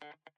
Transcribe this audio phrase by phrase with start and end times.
[0.00, 0.14] thank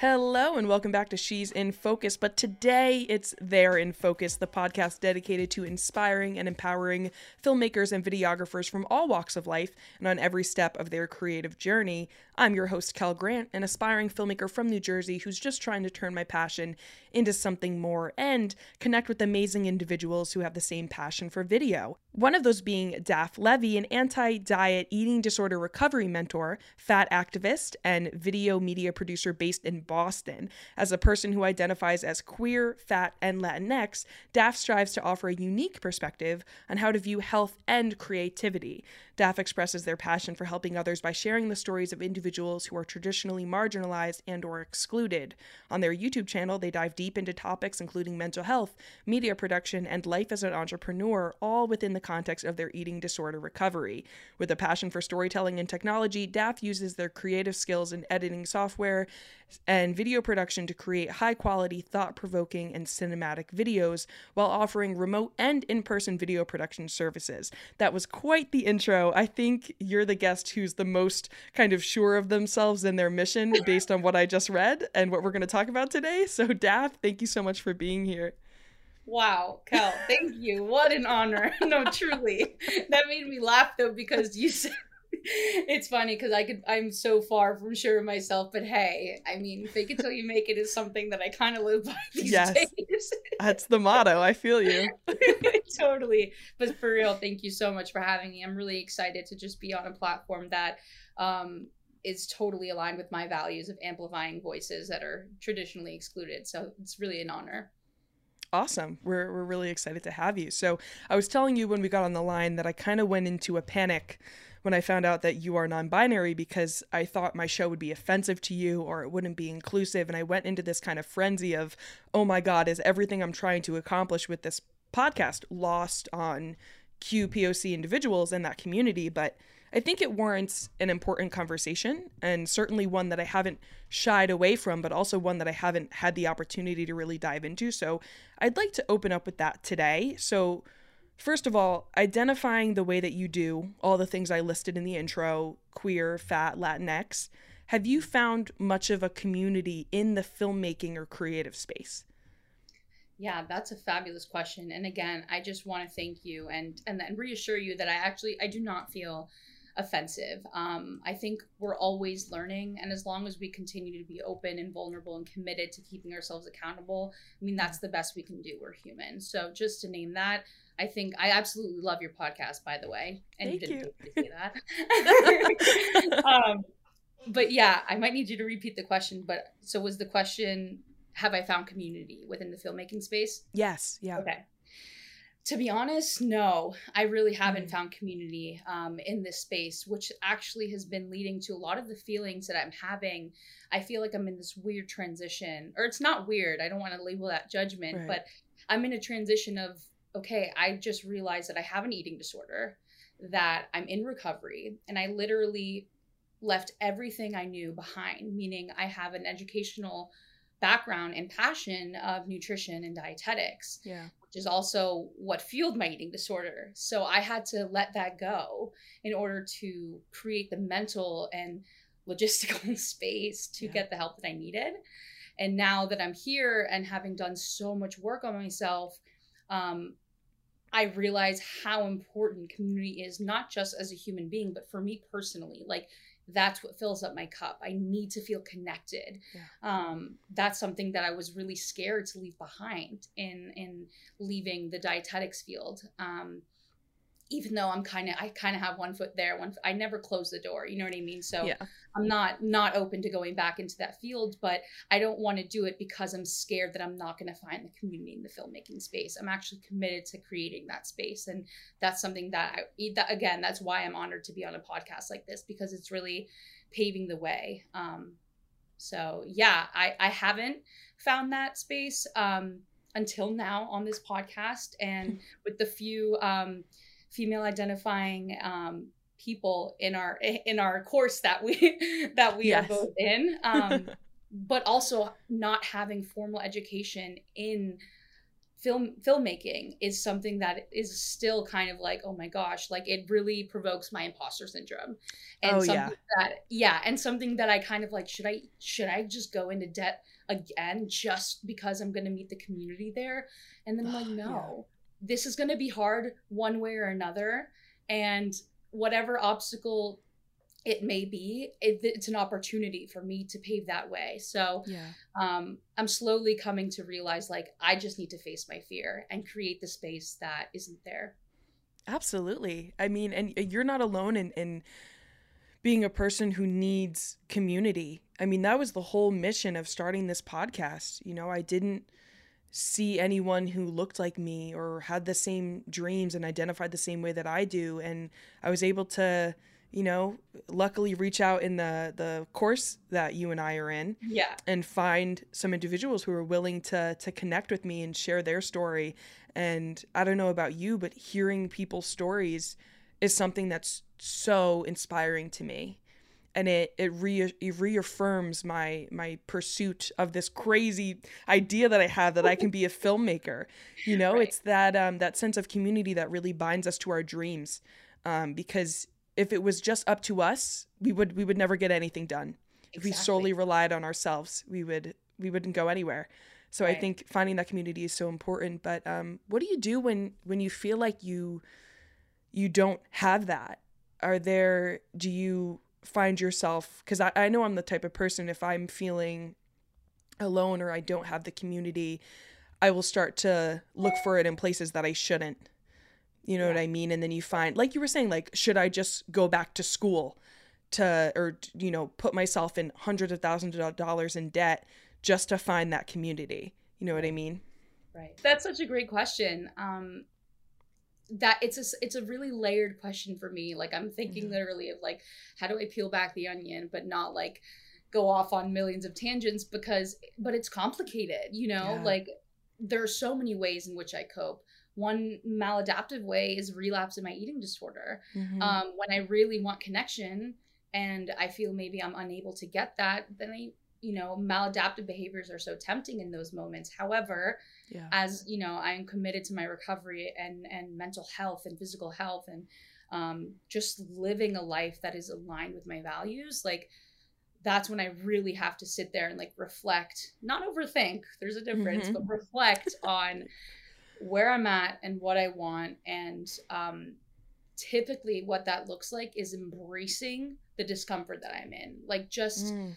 [0.00, 2.16] Hello and welcome back to She's in Focus.
[2.16, 7.10] But today it's They're in Focus, the podcast dedicated to inspiring and empowering
[7.42, 11.58] filmmakers and videographers from all walks of life and on every step of their creative
[11.58, 12.08] journey.
[12.36, 15.90] I'm your host, Kel Grant, an aspiring filmmaker from New Jersey who's just trying to
[15.90, 16.76] turn my passion
[17.12, 21.98] into something more and connect with amazing individuals who have the same passion for video.
[22.12, 27.74] One of those being Daph Levy, an anti diet eating disorder recovery mentor, fat activist,
[27.82, 30.48] and video media producer based in Boston.
[30.76, 35.34] As a person who identifies as queer, fat, and Latinx, Daph strives to offer a
[35.34, 38.84] unique perspective on how to view health and creativity.
[39.16, 42.84] Daph expresses their passion for helping others by sharing the stories of individuals who are
[42.84, 45.34] traditionally marginalized and or excluded.
[45.72, 50.06] On their YouTube channel, they dive deep into topics including mental health, media production, and
[50.06, 54.04] life as an entrepreneur, all within the context of their eating disorder recovery.
[54.38, 59.08] With a passion for storytelling and technology, Daph uses their creative skills in editing software
[59.66, 65.32] and video production to create high quality, thought provoking, and cinematic videos while offering remote
[65.38, 67.50] and in person video production services.
[67.78, 69.12] That was quite the intro.
[69.14, 73.10] I think you're the guest who's the most kind of sure of themselves and their
[73.10, 76.26] mission based on what I just read and what we're going to talk about today.
[76.26, 78.34] So, Daph, thank you so much for being here.
[79.08, 80.64] Wow, Kel, thank you.
[80.64, 81.54] What an honor.
[81.62, 82.56] no, truly.
[82.90, 84.74] That made me laugh though because you said
[85.12, 89.38] it's funny because I could I'm so far from sure of myself, but hey, I
[89.38, 91.96] mean, fake it till you make it is something that I kind of live by
[92.14, 93.12] these yes, days.
[93.38, 94.20] that's the motto.
[94.20, 94.88] I feel you.
[95.78, 96.32] totally.
[96.58, 98.42] But for real, thank you so much for having me.
[98.44, 100.78] I'm really excited to just be on a platform that
[101.16, 101.66] um
[102.04, 106.46] is totally aligned with my values of amplifying voices that are traditionally excluded.
[106.46, 107.72] So it's really an honor.
[108.52, 108.98] Awesome.
[109.02, 110.50] We're, we're really excited to have you.
[110.50, 110.78] So,
[111.10, 113.26] I was telling you when we got on the line that I kind of went
[113.26, 114.18] into a panic
[114.68, 117.78] when I found out that you are non binary because I thought my show would
[117.78, 120.10] be offensive to you or it wouldn't be inclusive.
[120.10, 121.74] And I went into this kind of frenzy of,
[122.12, 124.60] oh my God, is everything I'm trying to accomplish with this
[124.92, 126.54] podcast lost on
[127.00, 129.08] QPOC individuals in that community?
[129.08, 129.38] But
[129.72, 134.54] I think it warrants an important conversation and certainly one that I haven't shied away
[134.54, 137.70] from, but also one that I haven't had the opportunity to really dive into.
[137.70, 138.02] So
[138.38, 140.16] I'd like to open up with that today.
[140.18, 140.62] So,
[141.18, 144.84] First of all, identifying the way that you do all the things I listed in
[144.84, 147.28] the intro queer, fat, Latinx
[147.68, 152.04] have you found much of a community in the filmmaking or creative space?
[153.18, 154.72] Yeah, that's a fabulous question.
[154.72, 157.92] And again, I just want to thank you and and, and reassure you that I
[157.92, 159.28] actually I do not feel
[159.76, 160.46] offensive.
[160.54, 164.58] Um, I think we're always learning, and as long as we continue to be open
[164.58, 167.12] and vulnerable and committed to keeping ourselves accountable,
[167.42, 168.52] I mean that's the best we can do.
[168.62, 169.20] We're human.
[169.20, 170.44] So just to name that,
[170.78, 173.22] I think I absolutely love your podcast, by the way.
[173.38, 174.22] And Thank you didn't you.
[174.22, 176.24] say that.
[176.24, 176.64] um,
[177.26, 179.24] but yeah, I might need you to repeat the question.
[179.26, 180.78] But so was the question,
[181.14, 183.42] have I found community within the filmmaking space?
[183.52, 183.98] Yes.
[184.00, 184.18] Yeah.
[184.18, 184.44] Okay.
[185.46, 190.12] To be honest, no, I really haven't mm found community um, in this space, which
[190.22, 193.32] actually has been leading to a lot of the feelings that I'm having.
[193.72, 196.60] I feel like I'm in this weird transition, or it's not weird.
[196.60, 198.06] I don't want to label that judgment, right.
[198.06, 198.26] but
[198.68, 199.78] I'm in a transition of
[200.18, 202.78] okay, I just realized that I have an eating disorder,
[203.30, 205.88] that I'm in recovery, and I literally
[206.40, 210.10] left everything I knew behind, meaning I have an educational
[210.60, 213.80] background and passion of nutrition and dietetics.
[213.84, 214.04] Yeah.
[214.04, 216.70] Which is also what fueled my eating disorder.
[216.74, 221.64] So I had to let that go in order to create the mental and
[222.06, 223.72] logistical space to yeah.
[223.72, 224.74] get the help that I needed.
[225.38, 228.98] And now that I'm here and having done so much work on myself,
[229.50, 229.94] um,
[230.72, 235.02] I realize how important community is, not just as a human being, but for me
[235.10, 235.62] personally.
[235.66, 235.88] Like,
[236.34, 237.58] that's what fills up my cup.
[237.62, 239.20] I need to feel connected.
[239.34, 239.40] Yeah.
[239.62, 243.86] Um, that's something that I was really scared to leave behind in in
[244.18, 245.82] leaving the dietetics field.
[245.98, 246.42] Um,
[247.30, 249.98] even though I'm kind of I kind of have one foot there, one I never
[249.98, 250.66] close the door.
[250.66, 251.22] You know what I mean?
[251.22, 251.56] So yeah.
[251.94, 255.46] I'm not not open to going back into that field, but I don't want to
[255.46, 258.28] do it because I'm scared that I'm not going to find the community in the
[258.30, 259.18] filmmaking space.
[259.20, 261.44] I'm actually committed to creating that space, and
[261.80, 265.10] that's something that I that again that's why I'm honored to be on a podcast
[265.10, 266.28] like this because it's really
[266.70, 267.64] paving the way.
[267.74, 268.12] Um,
[268.78, 270.58] so yeah, I I haven't
[270.96, 272.60] found that space um,
[272.94, 276.16] until now on this podcast, and with the few.
[276.22, 276.64] Um,
[277.10, 278.86] female identifying um,
[279.18, 282.64] people in our in our course that we that we yes.
[282.64, 283.86] are both in um,
[284.30, 287.78] but also not having formal education in
[288.58, 293.08] film filmmaking is something that is still kind of like oh my gosh like it
[293.08, 294.96] really provokes my imposter syndrome
[295.42, 295.90] and Oh, something yeah.
[296.16, 299.50] that yeah and something that i kind of like should i should i just go
[299.50, 303.26] into debt again just because i'm going to meet the community there
[303.66, 304.40] and then i'm like Yeah.
[305.00, 307.48] This is going to be hard one way or another
[307.88, 308.34] and
[308.70, 310.00] whatever obstacle
[310.64, 314.88] it may be it, it's an opportunity for me to pave that way so Yeah.
[315.18, 319.26] um, I'm slowly coming to realize like I just need to face my fear and
[319.26, 321.14] create the space that isn't there.
[321.86, 322.74] Absolutely.
[322.78, 324.62] I mean, and you're not alone in, in
[325.62, 328.02] being a person who needs community.
[328.20, 331.00] I mean, that was the whole mission of starting this podcast.
[331.06, 331.88] You know, I didn't
[332.50, 337.02] see anyone who looked like me or had the same dreams and identified the same
[337.02, 337.78] way that I do.
[337.80, 338.10] And
[338.42, 339.34] I was able to,
[339.70, 340.16] you know,
[340.48, 344.34] luckily reach out in the, the course that you and I are in Yeah.
[344.46, 348.40] and find some individuals who are willing to to connect with me and share their
[348.40, 348.96] story
[349.34, 352.56] and i don't know about you but hearing people's stories
[353.02, 355.78] is something that's so inspiring to me
[356.34, 361.86] and it it, re- it reaffirms my my pursuit of this crazy idea that i
[361.86, 363.46] have that i can be a filmmaker.
[363.84, 364.28] You know Right.
[364.28, 367.60] it's that um that sense of community that really binds us to our dreams
[368.04, 368.86] um because
[369.16, 372.36] if it was just up to us we would we would never get anything done.
[372.72, 376.08] If we solely relied on ourselves we would we wouldn't go anywhere.
[376.50, 379.80] So i think finding that community is so important but um what do you do
[379.80, 381.42] when when you feel like you
[382.32, 383.58] you don't have that?
[384.02, 388.28] Are there do you find yourself because I, I know i'm the type of person
[388.28, 389.34] if i'm feeling
[390.20, 392.00] alone or i don't have the community
[392.60, 395.48] i will start to look for it in places that i shouldn't.
[396.24, 396.92] You know what i mean?
[396.92, 399.62] And then you find like you were saying like should i just go back to
[399.62, 400.18] school
[400.72, 404.66] to or you know put myself in hundreds of thousands of dollars in debt
[405.00, 406.52] just to find that community?
[406.78, 407.40] You know what i mean?
[407.94, 408.14] Right.
[408.22, 409.50] That's such a great question.
[409.56, 410.04] Um
[411.10, 413.54] that it's a it's a really layered question for me.
[413.54, 414.30] Like I'm thinking Mhm.
[414.30, 415.00] literally of like
[415.38, 417.40] how do I peel back the onion but not like
[417.90, 421.74] go off on millions of tangents because but it's complicated, you know?
[421.76, 421.82] Yeah.
[421.82, 422.08] Like
[422.60, 424.44] there are so many ways in which I cope.
[424.74, 428.02] One maladaptive way is relapse in my eating disorder.
[428.14, 428.42] Mhm.
[428.42, 430.34] um, when I really want connection
[430.74, 433.48] and I feel maybe I'm unable to get that, then I,
[433.80, 436.70] you know, maladaptive behaviors are so tempting in those moments.
[436.70, 437.38] However,
[437.70, 441.58] yeah as you know, I am committed to my recovery and and mental health and
[441.58, 442.46] physical health and
[442.90, 446.42] um, just living a life that is aligned with my values.
[446.44, 446.68] Like
[447.44, 451.02] that's when I really have to sit there and like reflect, not overthink.
[451.20, 451.92] There's a difference, Mhm.
[451.94, 453.24] but reflect on
[453.98, 455.76] where I'm at and what I want.
[455.86, 456.94] And um,
[457.56, 462.76] typically, what that looks like is embracing the discomfort that I'm in, like just Mm.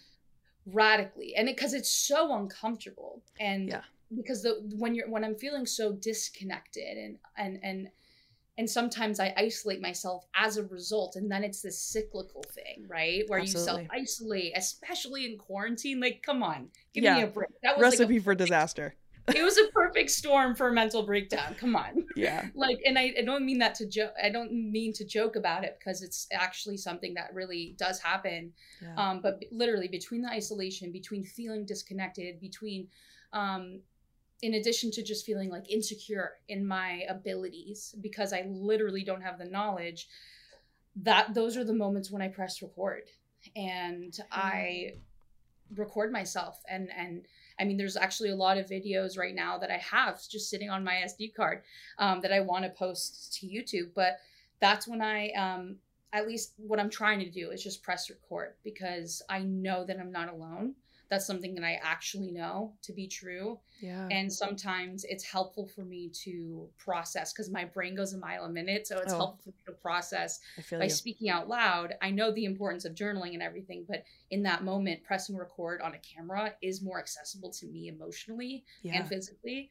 [0.65, 3.83] radically, and because it's so uncomfortable, and Yeah.
[4.15, 7.87] Because the when you're when I'm feeling so disconnected and and and
[8.57, 13.23] and sometimes I isolate myself as a result, and then it's this cyclical thing, right?
[13.27, 13.83] Where Absolutely.
[13.83, 15.99] you self isolate, especially in quarantine.
[15.99, 17.49] Like, come on, give me a break.
[17.63, 18.95] That was recipe like for disaster
[19.35, 21.55] it was a perfect storm for a mental breakdown.
[21.59, 24.93] Come on yeah like and I, I don't mean that to joke i don't mean
[24.93, 29.43] to joke about it because it's actually something that really does happen yeah um but
[29.51, 32.87] literally between the isolation between feeling disconnected between
[33.33, 33.79] um
[34.41, 39.37] in addition to just feeling like insecure in my abilities because i literally don't have
[39.37, 40.07] the knowledge
[40.95, 43.03] that those are the moments when i press record
[43.55, 44.93] and i
[45.75, 46.61] record myself.
[46.69, 47.25] And and
[47.59, 50.69] i mean there's actually a lot of videos right now that i have just sitting
[50.69, 51.61] on my sd card
[51.97, 54.17] um, that i want to post to youtube but
[54.59, 55.75] that's when i um,
[56.13, 59.99] at least what i'm trying to do is just press record because i know that
[59.99, 60.73] i'm not alone
[61.11, 63.59] that's something that i actually know to be true.
[63.81, 64.07] Yeah.
[64.09, 68.49] And sometimes it's helpful for me to process because my brain goes a mile a
[68.49, 69.17] minute so it's Oh.
[69.17, 70.39] helpful for me to process
[70.71, 70.89] by you.
[70.89, 71.95] speaking out loud.
[72.01, 75.93] I know the importance of journaling and everything but in that moment pressing record on
[75.93, 78.99] a camera is more accessible to me emotionally yeah.
[78.99, 79.69] and physically.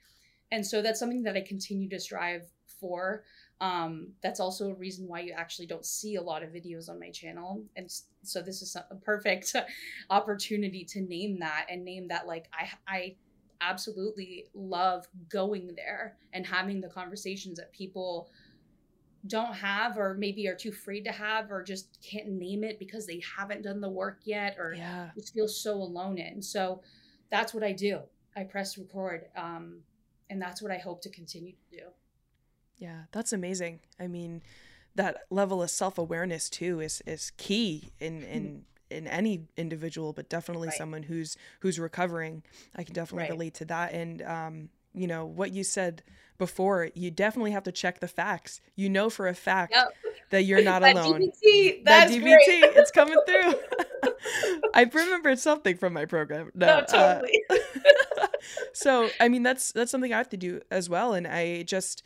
[0.52, 3.24] And so that's something that i continue to strive for
[3.60, 6.98] um, that's also a reason why you actually don't see a lot of videos on
[6.98, 7.90] my channel and
[8.22, 9.54] so this is a perfect
[10.10, 13.14] opportunity to name that and name that like i i
[13.62, 18.30] absolutely love going there and having the conversations that people
[19.26, 23.06] don't have or maybe are too afraid to have or just can't name it because
[23.06, 26.40] they haven't done the work yet or yeah just feel so alone in.
[26.40, 26.82] So
[27.30, 28.00] that's what I do.
[28.36, 29.26] I press record.
[29.36, 29.80] Um,
[30.30, 31.82] and that's what I hope to continue to do.
[32.80, 33.80] Yeah, that's amazing.
[34.00, 34.42] I mean,
[34.96, 40.68] that level of self-awareness too is is key in in in any individual, but definitely
[40.68, 40.76] Right.
[40.76, 42.42] someone who's who's recovering.
[42.74, 43.30] I can definitely Right.
[43.30, 46.02] relate to that and um you know, what you said
[46.36, 48.60] before, you definitely have to check the facts.
[48.74, 49.94] You know for a fact yep.
[50.30, 51.30] that you're not that alone.
[51.44, 52.46] DBT, that DBT, great.
[52.76, 53.54] it's coming through.
[54.74, 56.50] I remembered something from my program.
[56.54, 57.40] No, no totally.
[57.50, 58.26] Uh,
[58.72, 61.14] so, I mean, that's that's something I have to do as well.
[61.14, 62.02] And I just,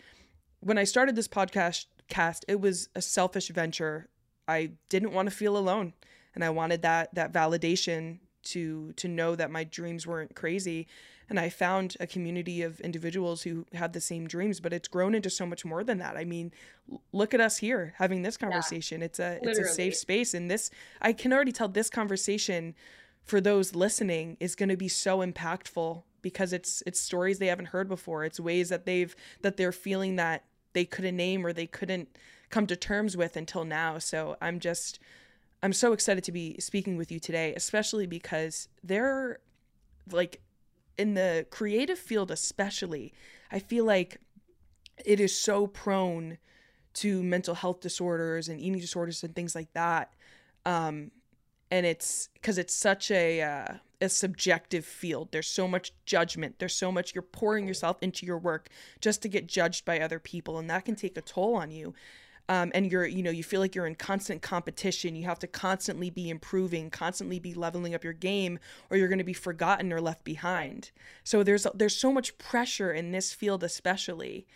[0.65, 4.09] when I started this podcast, cast, it was a selfish venture.
[4.49, 5.95] I didn't want to feel alone,
[6.35, 10.87] and I wanted that that validation to to know that my dreams weren't crazy
[11.29, 15.15] and I found a community of individuals who had the same dreams, but it's grown
[15.15, 16.17] into so much more than that.
[16.17, 16.53] I mean,
[17.13, 19.01] look at us here having this conversation.
[19.01, 19.61] Yeah, it's a literally.
[19.61, 22.75] it's a safe space and this I can already tell this conversation
[23.23, 27.67] for those listening is going to be so impactful because it's it's stories they haven't
[27.67, 28.25] heard before.
[28.25, 30.45] It's ways that they've that they're feeling that
[30.75, 32.17] they couldn't name or they couldn't
[32.51, 33.99] come to terms with until now.
[33.99, 34.99] So I'm just
[35.63, 39.39] I'm so excited to be speaking with you today, especially because there
[40.11, 40.43] like
[40.97, 43.13] in the creative field especially
[43.51, 44.19] i feel like
[45.05, 46.39] it is so prone
[46.93, 50.13] to mental health disorders and eating disorders and things like that
[50.67, 51.11] um,
[51.71, 55.31] and it's because it's such a uh, a subjective field.
[55.33, 56.59] There's so much judgment.
[56.59, 58.69] There's so much you're pouring yourself into your work
[59.01, 61.95] just to get judged by other people and that can take a toll on you.
[62.49, 65.17] Um, and you're you know you feel like you're in constant competition.
[65.17, 68.59] You have to constantly be improving constantly be leveling up your game
[68.91, 70.91] or you're going to be forgotten or left behind.
[71.25, 74.47] So there's there's so much pressure in this field especially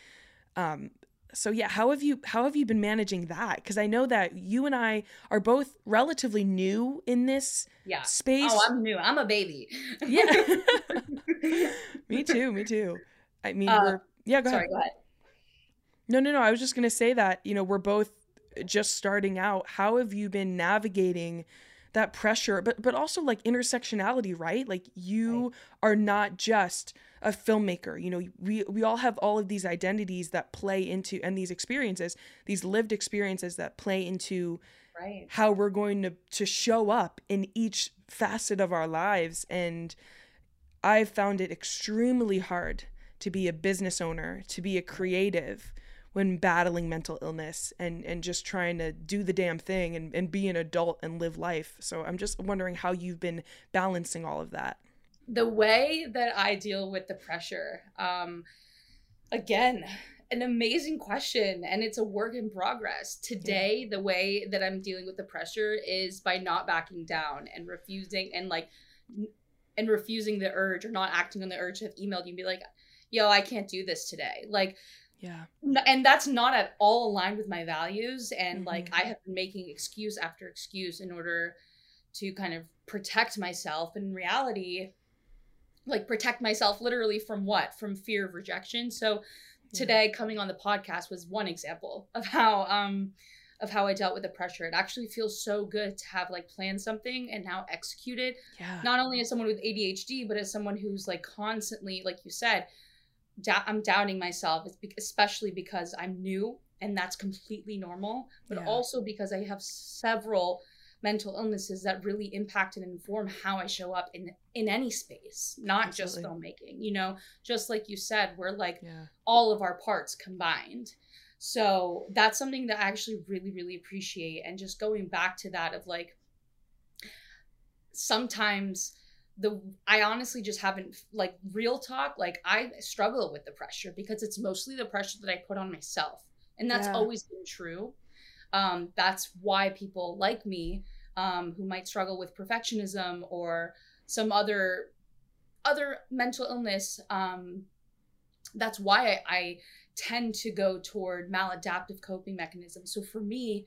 [0.55, 0.91] um,
[1.35, 4.37] so yeah how have you how have you been managing that because i know that
[4.37, 8.03] you and i are both relatively new in this yeah.
[8.03, 9.69] space oh i'm new i'm a baby
[10.07, 10.25] yeah
[12.09, 12.97] me too me too
[13.45, 14.93] i mean uh, we're yeah go sorry, ahead go ahead
[16.09, 16.41] no, no, no.
[16.41, 18.11] I was just going to say that, you know, we're both
[18.65, 19.67] just starting out.
[19.69, 21.45] How have you been navigating
[21.93, 24.69] that pressure, but but also like intersectionality, right?
[24.69, 25.53] Like you right.
[25.83, 28.01] are not just a filmmaker.
[28.03, 31.51] You know, we we all have all of these identities that play into and these
[31.51, 34.61] experiences, these lived experiences that play into
[35.01, 35.27] right.
[35.31, 39.95] how we're going to to show up in each facet of our lives and
[40.83, 42.85] I've found it extremely hard
[43.19, 45.73] to be a business owner, to be a creative,
[46.13, 50.31] when battling mental illness and and just trying to do the damn thing and, and
[50.31, 54.41] be an adult and live life so i'm just wondering how you've been balancing all
[54.41, 54.79] of that
[55.29, 58.45] the way that i deal with the pressure um
[59.33, 59.85] again
[60.31, 63.97] an amazing question and it's a work in progress today yeah.
[63.97, 68.31] the way that i'm dealing with the pressure is by not backing down and refusing
[68.35, 68.69] and like
[69.77, 72.37] and refusing the urge or not acting on the urge to have emailed you and
[72.37, 72.63] be like
[73.11, 74.77] yo i can't do this today like
[75.21, 75.45] yeah.
[75.87, 78.33] And that's not at all aligned with my values.
[78.39, 78.69] And mm-hmm.
[78.69, 81.57] like I have been making excuse after excuse in order
[82.15, 83.97] to kind of protect myself.
[83.97, 84.93] In reality,
[85.89, 87.79] like protect myself literally from what?
[87.79, 88.91] From fear of rejection.
[88.91, 89.23] So
[89.75, 93.13] today coming on the podcast was one example of how um
[93.61, 94.67] of how I dealt with the pressure.
[94.67, 98.37] It actually feels so good to have like planned something and now execute it.
[98.61, 98.81] Yeah.
[98.85, 102.67] Not only as someone with ADHD, but as someone who's like constantly, like you said,
[103.67, 108.67] I'm doubting myself, especially because I'm new and that's completely normal, but yeah.
[108.67, 110.61] also because I have several
[111.03, 115.59] mental illnesses that really impact and inform how I show up in in any space,
[115.63, 116.23] not Absolutely.
[116.23, 116.77] just filmmaking.
[116.79, 119.07] You know, just like you said, we're like yeah.
[119.25, 120.93] all of our parts combined.
[121.39, 124.43] So that's something that I actually really, really appreciate.
[124.45, 126.17] And just going back to that of like
[127.93, 128.95] sometimes
[129.39, 134.23] the I honestly just haven't like real talk like I struggle with the pressure because
[134.23, 136.25] it's mostly the pressure that I put on myself
[136.59, 136.95] and that's yeah.
[136.95, 137.93] always been true
[138.53, 140.85] um, that's why people like me
[141.17, 143.75] um, who might struggle with perfectionism or
[144.07, 144.87] some other
[145.65, 147.63] other mental illness um,
[148.55, 149.59] that's why I, I
[149.97, 153.67] tend to go toward maladaptive coping mechanisms so for me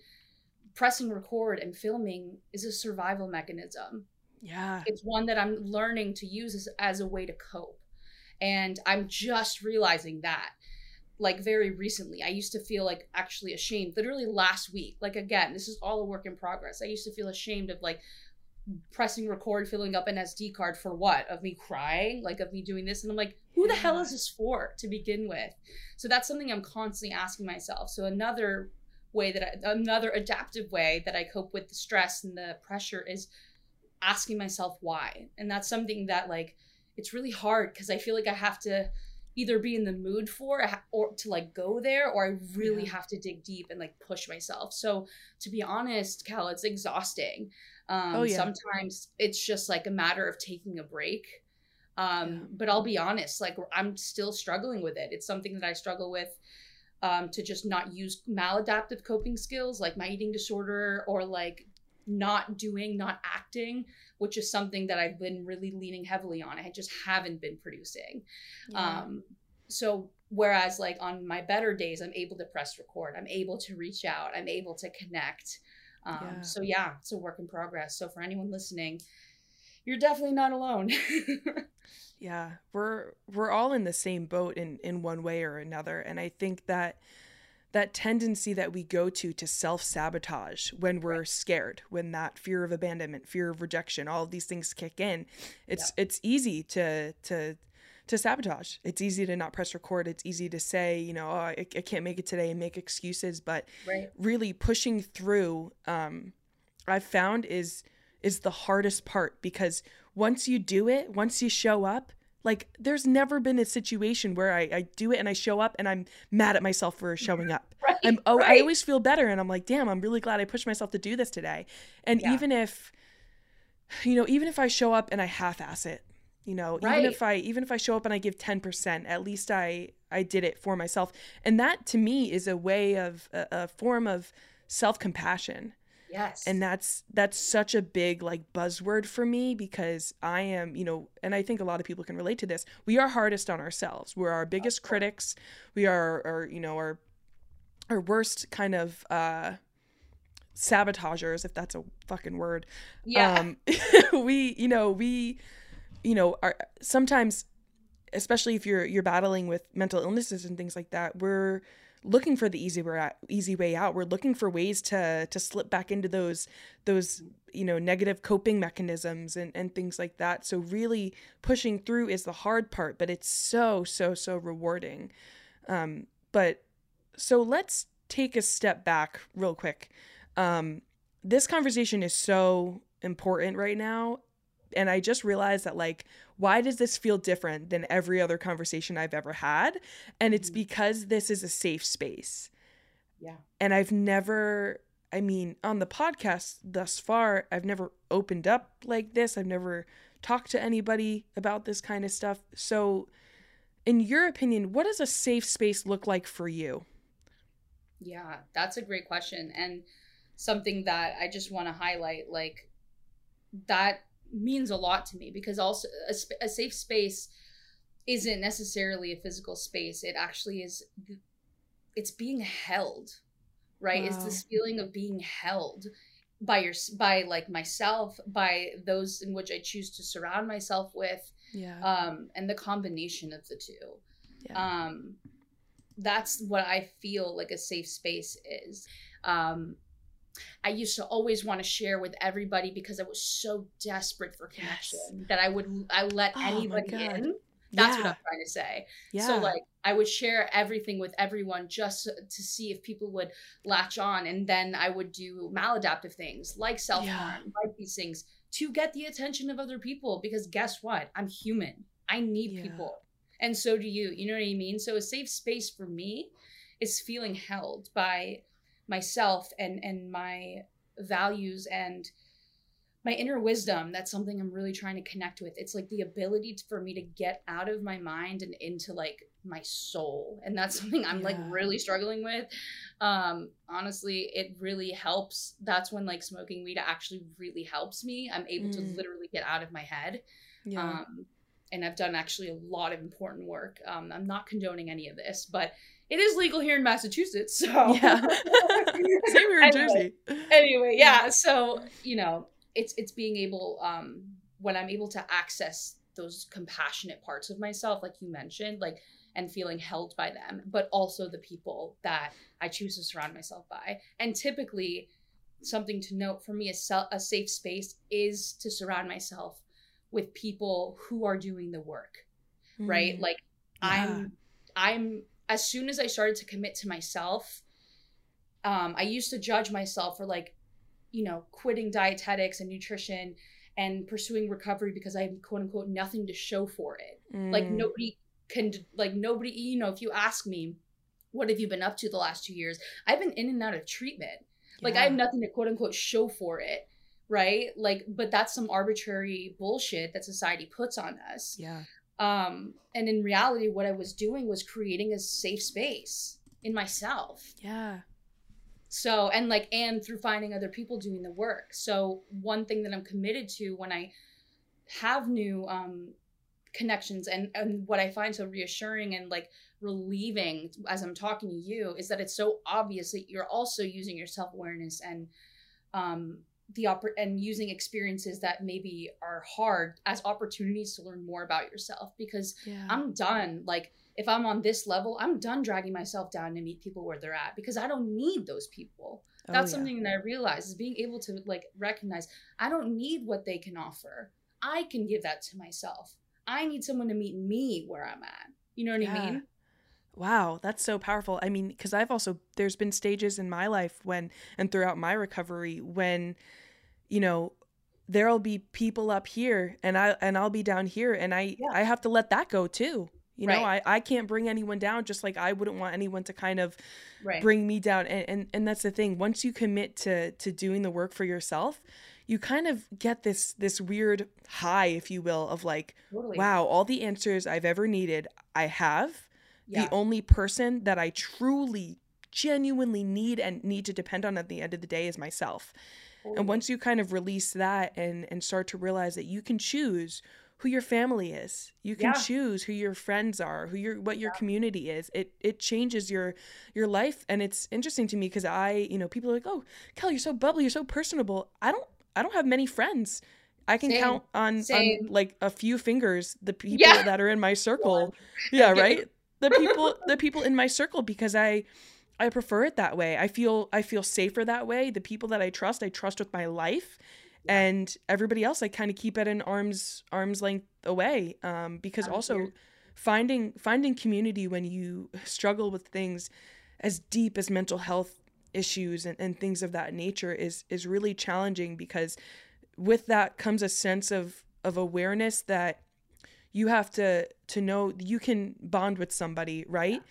[0.73, 4.05] pressing record and filming is a survival mechanism
[4.41, 4.81] yeah.
[4.85, 7.79] It's one that I'm learning to use as, as a way to cope.
[8.41, 10.49] And I'm just realizing that
[11.21, 12.23] like very recently.
[12.23, 14.97] I used to feel like actually ashamed, literally last week.
[15.01, 16.81] Like, again, this is all a work in progress.
[16.81, 18.01] I used to feel ashamed of like
[18.91, 21.27] pressing record, filling up an SD card for what?
[21.29, 23.03] Of me crying, like of me doing this.
[23.03, 25.53] And I'm like, who the hell is this for to begin with?
[25.95, 27.91] So that's something I'm constantly asking myself.
[27.91, 28.71] So another
[29.13, 33.05] way that I, another adaptive way that I cope with the stress and the pressure
[33.07, 33.27] is
[34.01, 35.27] asking myself why.
[35.37, 36.55] And that's something that like
[36.97, 38.89] it's really hard because I feel like I have to
[39.35, 42.91] either be in the mood for or to like go there or I really yeah.
[42.91, 44.73] have to dig deep and like push myself.
[44.73, 45.07] So
[45.39, 47.49] to be honest, Kel, it's exhausting.
[47.89, 48.37] Um, oh, yeah.
[48.37, 51.27] sometimes it's just like a matter of taking a break.
[51.97, 52.39] Um, Yeah.
[52.51, 55.09] But I'll be honest, like I'm still struggling with it.
[55.11, 56.37] It's something that I struggle with
[57.03, 61.65] um, to just not use maladaptive coping skills like my eating disorder or like
[62.07, 63.85] not doing, not acting,
[64.17, 66.59] which is something that I've been really leaning heavily on.
[66.59, 68.23] I just haven't been producing.
[68.69, 68.99] Yeah.
[68.99, 69.23] Um,
[69.67, 73.75] so whereas like on my better days, I'm able to press record, I'm able to
[73.75, 75.59] reach out, I'm able to connect.
[76.05, 76.41] Um, Yeah.
[76.41, 77.97] So yeah, it's a work in progress.
[77.97, 78.99] So for anyone listening,
[79.85, 80.89] you're definitely not alone.
[82.21, 86.19] Yeah, we're we're all in the same boat in in one way or another, and
[86.19, 86.99] I think that
[87.71, 92.71] that tendency that we go to to self-sabotage when we're scared, when that fear of
[92.71, 95.25] abandonment, fear of rejection, all of these things kick in,
[95.67, 97.55] it's it's easy to to
[98.07, 98.77] to sabotage.
[98.83, 100.07] It's easy to not press record.
[100.07, 102.75] It's easy to say, you know, oh, I, I can't make it today and make
[102.75, 104.09] excuses, but right.
[104.17, 106.33] really pushing through um
[106.87, 107.83] i've found is
[108.21, 109.83] is the hardest part because
[110.15, 112.11] once you do it once you show up
[112.43, 115.75] like there's never been a situation where I, I do it and i show up
[115.77, 117.65] and i'm mad at myself for showing up.
[117.87, 117.97] Right.
[118.03, 120.67] i'm oh i always feel better and i'm like damn i'm really glad i pushed
[120.67, 121.65] myself to do this today.
[122.03, 122.33] And Yeah.
[122.33, 122.91] even if
[124.03, 126.03] you know even if i show up and i half-ass it
[126.45, 129.23] you know even if i even if i show up and i give 10% at
[129.23, 131.11] least i i did it for myself.
[131.43, 134.31] And that to me is a way of a, a form of
[134.67, 135.73] self-compassion
[136.11, 136.45] Yes.
[136.45, 141.09] and that's that's such a big like buzzword for me because i am you know
[141.23, 142.65] and i think a lot of people can relate to this.
[142.85, 144.15] We are hardest on ourselves.
[144.17, 145.35] We're our biggest critics.
[145.75, 146.99] We are our you know our
[147.89, 149.53] our worst kind of uh
[150.53, 152.65] sabotagers if that's a fucking word.
[153.05, 153.39] Yeah.
[153.39, 153.57] um
[154.25, 155.39] we you know we
[156.03, 157.45] you know are sometimes
[158.13, 161.61] especially if you're you're battling with mental illnesses and things like that we're
[162.03, 163.93] looking for the easy way out, easy way out.
[163.93, 166.47] We're looking for ways to to slip back into those
[166.85, 167.21] those
[167.53, 170.45] you know negative coping mechanisms and and things like that.
[170.45, 175.11] So really pushing through is the hard part but it's so so so rewarding.
[175.67, 176.63] Um but
[177.17, 179.89] so let's take a step back real quick.
[180.37, 180.81] Um
[181.23, 184.19] this conversation is so important right now
[184.75, 186.05] and i just realized that like
[186.37, 189.79] why does this feel different than every other conversation i've ever had?
[190.19, 190.53] And it's Mhm.
[190.55, 192.49] because this is a safe space.
[193.19, 193.37] Yeah.
[193.59, 194.79] and i've never
[195.13, 199.37] i mean on the podcast thus far i've never opened up like this.
[199.37, 199.85] I've never
[200.23, 202.39] talked to anybody about this kind of stuff.
[202.55, 203.07] So
[203.85, 206.85] in your opinion what does a safe space look like for you?
[207.99, 209.83] Yeah, that's a great question and
[210.35, 212.67] something that I just want to highlight like
[213.67, 214.01] that
[214.33, 217.29] means a lot to me because also a, a safe space
[218.07, 220.03] isn't necessarily a physical space.
[220.03, 220.83] It actually is
[221.95, 223.11] it's being held,
[223.79, 224.03] right?
[224.03, 225.87] It's this feeling of being held
[226.41, 231.31] by your by like myself, by those in which I choose to surround myself with
[231.53, 231.79] yeah.
[231.81, 233.97] um and the combination of the two.
[234.49, 234.85] Yeah.
[234.85, 235.15] Um
[235.97, 238.87] that's what i feel like a safe space is.
[239.23, 239.75] Um
[240.63, 244.47] i used to always want to share with everybody because i was so desperate for
[244.47, 247.35] connection that i would i let Oh anybody in
[247.73, 251.15] that's yeah what i'm trying to say yeah so like I would share everything with
[251.17, 253.31] everyone just to see if people would
[253.65, 258.71] latch on and then I would do maladaptive things like self-harm, like these things to
[258.71, 261.09] get the attention of other people because guess what?
[261.15, 261.83] I'm human.
[262.09, 262.61] I need Yeah.
[262.61, 262.95] people.
[263.39, 264.11] And so do you.
[264.11, 264.77] You know what I mean?
[264.77, 266.29] So a safe space for me
[266.79, 268.41] is feeling held by
[268.95, 270.57] myself and and my
[270.99, 272.11] values and
[273.03, 275.53] my inner wisdom that's something i'm really trying to connect with.
[275.57, 278.93] It's like the ability to, for me to get out of my mind and into
[278.93, 280.39] like my soul.
[280.45, 282.45] And that's something i'm like really struggling with.
[283.09, 285.55] Um honestly it really helps.
[285.63, 288.29] That's when like smoking weed actually really helps me.
[288.33, 288.95] I'm able to Mm.
[288.97, 290.21] literally get out of my head.
[290.63, 290.83] Yeah.
[290.83, 291.25] Um,
[291.73, 293.79] and I've done actually a lot of important work.
[293.93, 295.71] Um, I'm not condoning any of this, but
[296.11, 297.57] it is legal here in Massachusetts.
[297.57, 298.21] So Yeah.
[299.27, 300.11] Same here in Anyway.
[300.27, 300.43] Jersey.
[300.51, 301.29] anyway, yeah.
[301.29, 304.21] So you know, it's it's being able um,
[304.59, 308.97] when I'm able to access those compassionate parts of myself, like you mentioned, like
[309.35, 313.63] and feeling held by them, but also the people that I choose to surround myself
[313.69, 313.99] by.
[314.19, 315.07] And typically,
[315.61, 319.61] something to note for me, a, sel- a safe space is to surround myself
[320.11, 322.13] with people who are doing the work
[322.79, 323.37] right Mm, like
[323.83, 323.89] yeah.
[323.89, 324.31] i'm
[324.75, 327.61] i'm as soon as i started to commit to myself
[328.63, 330.55] um i used to judge myself for like
[331.11, 333.35] you know quitting dietetics and nutrition
[333.77, 337.21] and pursuing recovery because i have quote unquote nothing to show for it.
[337.51, 338.17] Like Mm, nobody
[338.49, 340.75] can like nobody you know if you ask me
[341.31, 342.77] what have you been up to the last two years?
[343.07, 344.45] I've been in and out of treatment.
[344.81, 346.87] Like i have nothing to quote unquote show for it
[347.29, 347.67] right?
[347.77, 351.55] Like but that's some arbitrary bullshit that society puts on us.
[351.57, 351.83] Yeah.
[352.21, 357.53] Um and in reality what i was doing was creating a safe space in myself
[357.61, 357.99] Yeah.
[358.87, 362.93] so and like and through finding other people doing the work so one thing that
[362.93, 364.11] i'm committed to when i
[365.01, 366.13] have new um
[366.73, 369.49] connections and and what i find so reassuring and like
[369.81, 374.15] relieving as i'm talking to you is that it's so obvious that you're also using
[374.15, 375.27] your self-awareness and
[375.93, 376.37] um
[376.75, 381.71] the oppor- and using experiences that maybe are hard as opportunities to learn more about
[381.71, 382.85] yourself because Yeah.
[382.89, 383.63] I'm done.
[383.65, 387.19] Like if I'm on this level, I'm done dragging myself down to meet people where
[387.19, 389.23] they're at because I don't need those people.
[389.49, 389.77] Oh, That's yeah.
[389.77, 392.27] something that I realize is being able to like recognize
[392.59, 394.31] I don't need what they can offer.
[394.61, 396.15] I can give that to myself.
[396.47, 398.47] I need someone to meet me where I'm at.
[398.75, 399.43] You know what I mean?
[400.15, 401.39] Wow, that's so powerful.
[401.41, 405.13] I mean, because I've also, there's been stages in my life when, and throughout my
[405.13, 406.35] recovery, when,
[407.11, 407.53] you know,
[408.09, 411.69] there'll be people up here and I, and I'll be down here and I, Yeah.
[411.73, 413.09] I have to let that go too.
[413.37, 413.81] You know, Right.
[413.85, 416.75] I, I can't bring anyone down just like I wouldn't want anyone to kind of
[417.23, 417.41] Right.
[417.41, 418.07] bring me down.
[418.07, 419.17] And, and, and that's the thing.
[419.17, 421.81] Once you commit to, to doing the work for yourself,
[422.27, 426.37] you kind of get this, this weird high, if you will, of like, totally.
[426.37, 429.27] wow, all the answers I've ever needed, I have
[429.67, 429.83] Yeah.
[429.83, 431.99] the only person that I truly,
[432.31, 435.73] genuinely need and need to depend on at the end of the day is myself.
[436.35, 439.57] And once you kind of release that and and start to realize that you can
[439.57, 440.21] choose
[440.57, 442.13] who your family is, you can Yeah.
[442.13, 445.09] choose who your friends are, who your what your community is.
[445.13, 446.35] It it changes your
[446.73, 449.63] your life, and it's interesting to me because I, you know, people are like, "Oh,
[449.95, 453.21] Kelly, you're so bubbly, you're so personable." I don't I don't have many friends.
[453.67, 454.01] I can Same.
[454.01, 457.03] count on, on like a few fingers the people Yeah.
[457.03, 458.13] that are in my circle.
[458.51, 459.07] Yeah, right.
[459.39, 461.63] The people the people in my circle because I
[462.21, 463.17] I prefer it that way.
[463.17, 464.91] I feel I feel safer that way.
[464.91, 466.99] The people that I trust, I trust with my life,
[467.47, 471.35] and everybody else, I kind of keep at an arm's arm's length away.
[471.43, 472.53] Um, because I'm also here.
[472.93, 476.29] finding finding community when you struggle with things
[476.79, 478.19] as deep as mental health
[478.53, 482.17] issues and, and things of that nature is is really challenging because
[482.77, 485.81] with that comes a sense of of awareness that
[486.51, 490.01] you have to to know you can bond with somebody right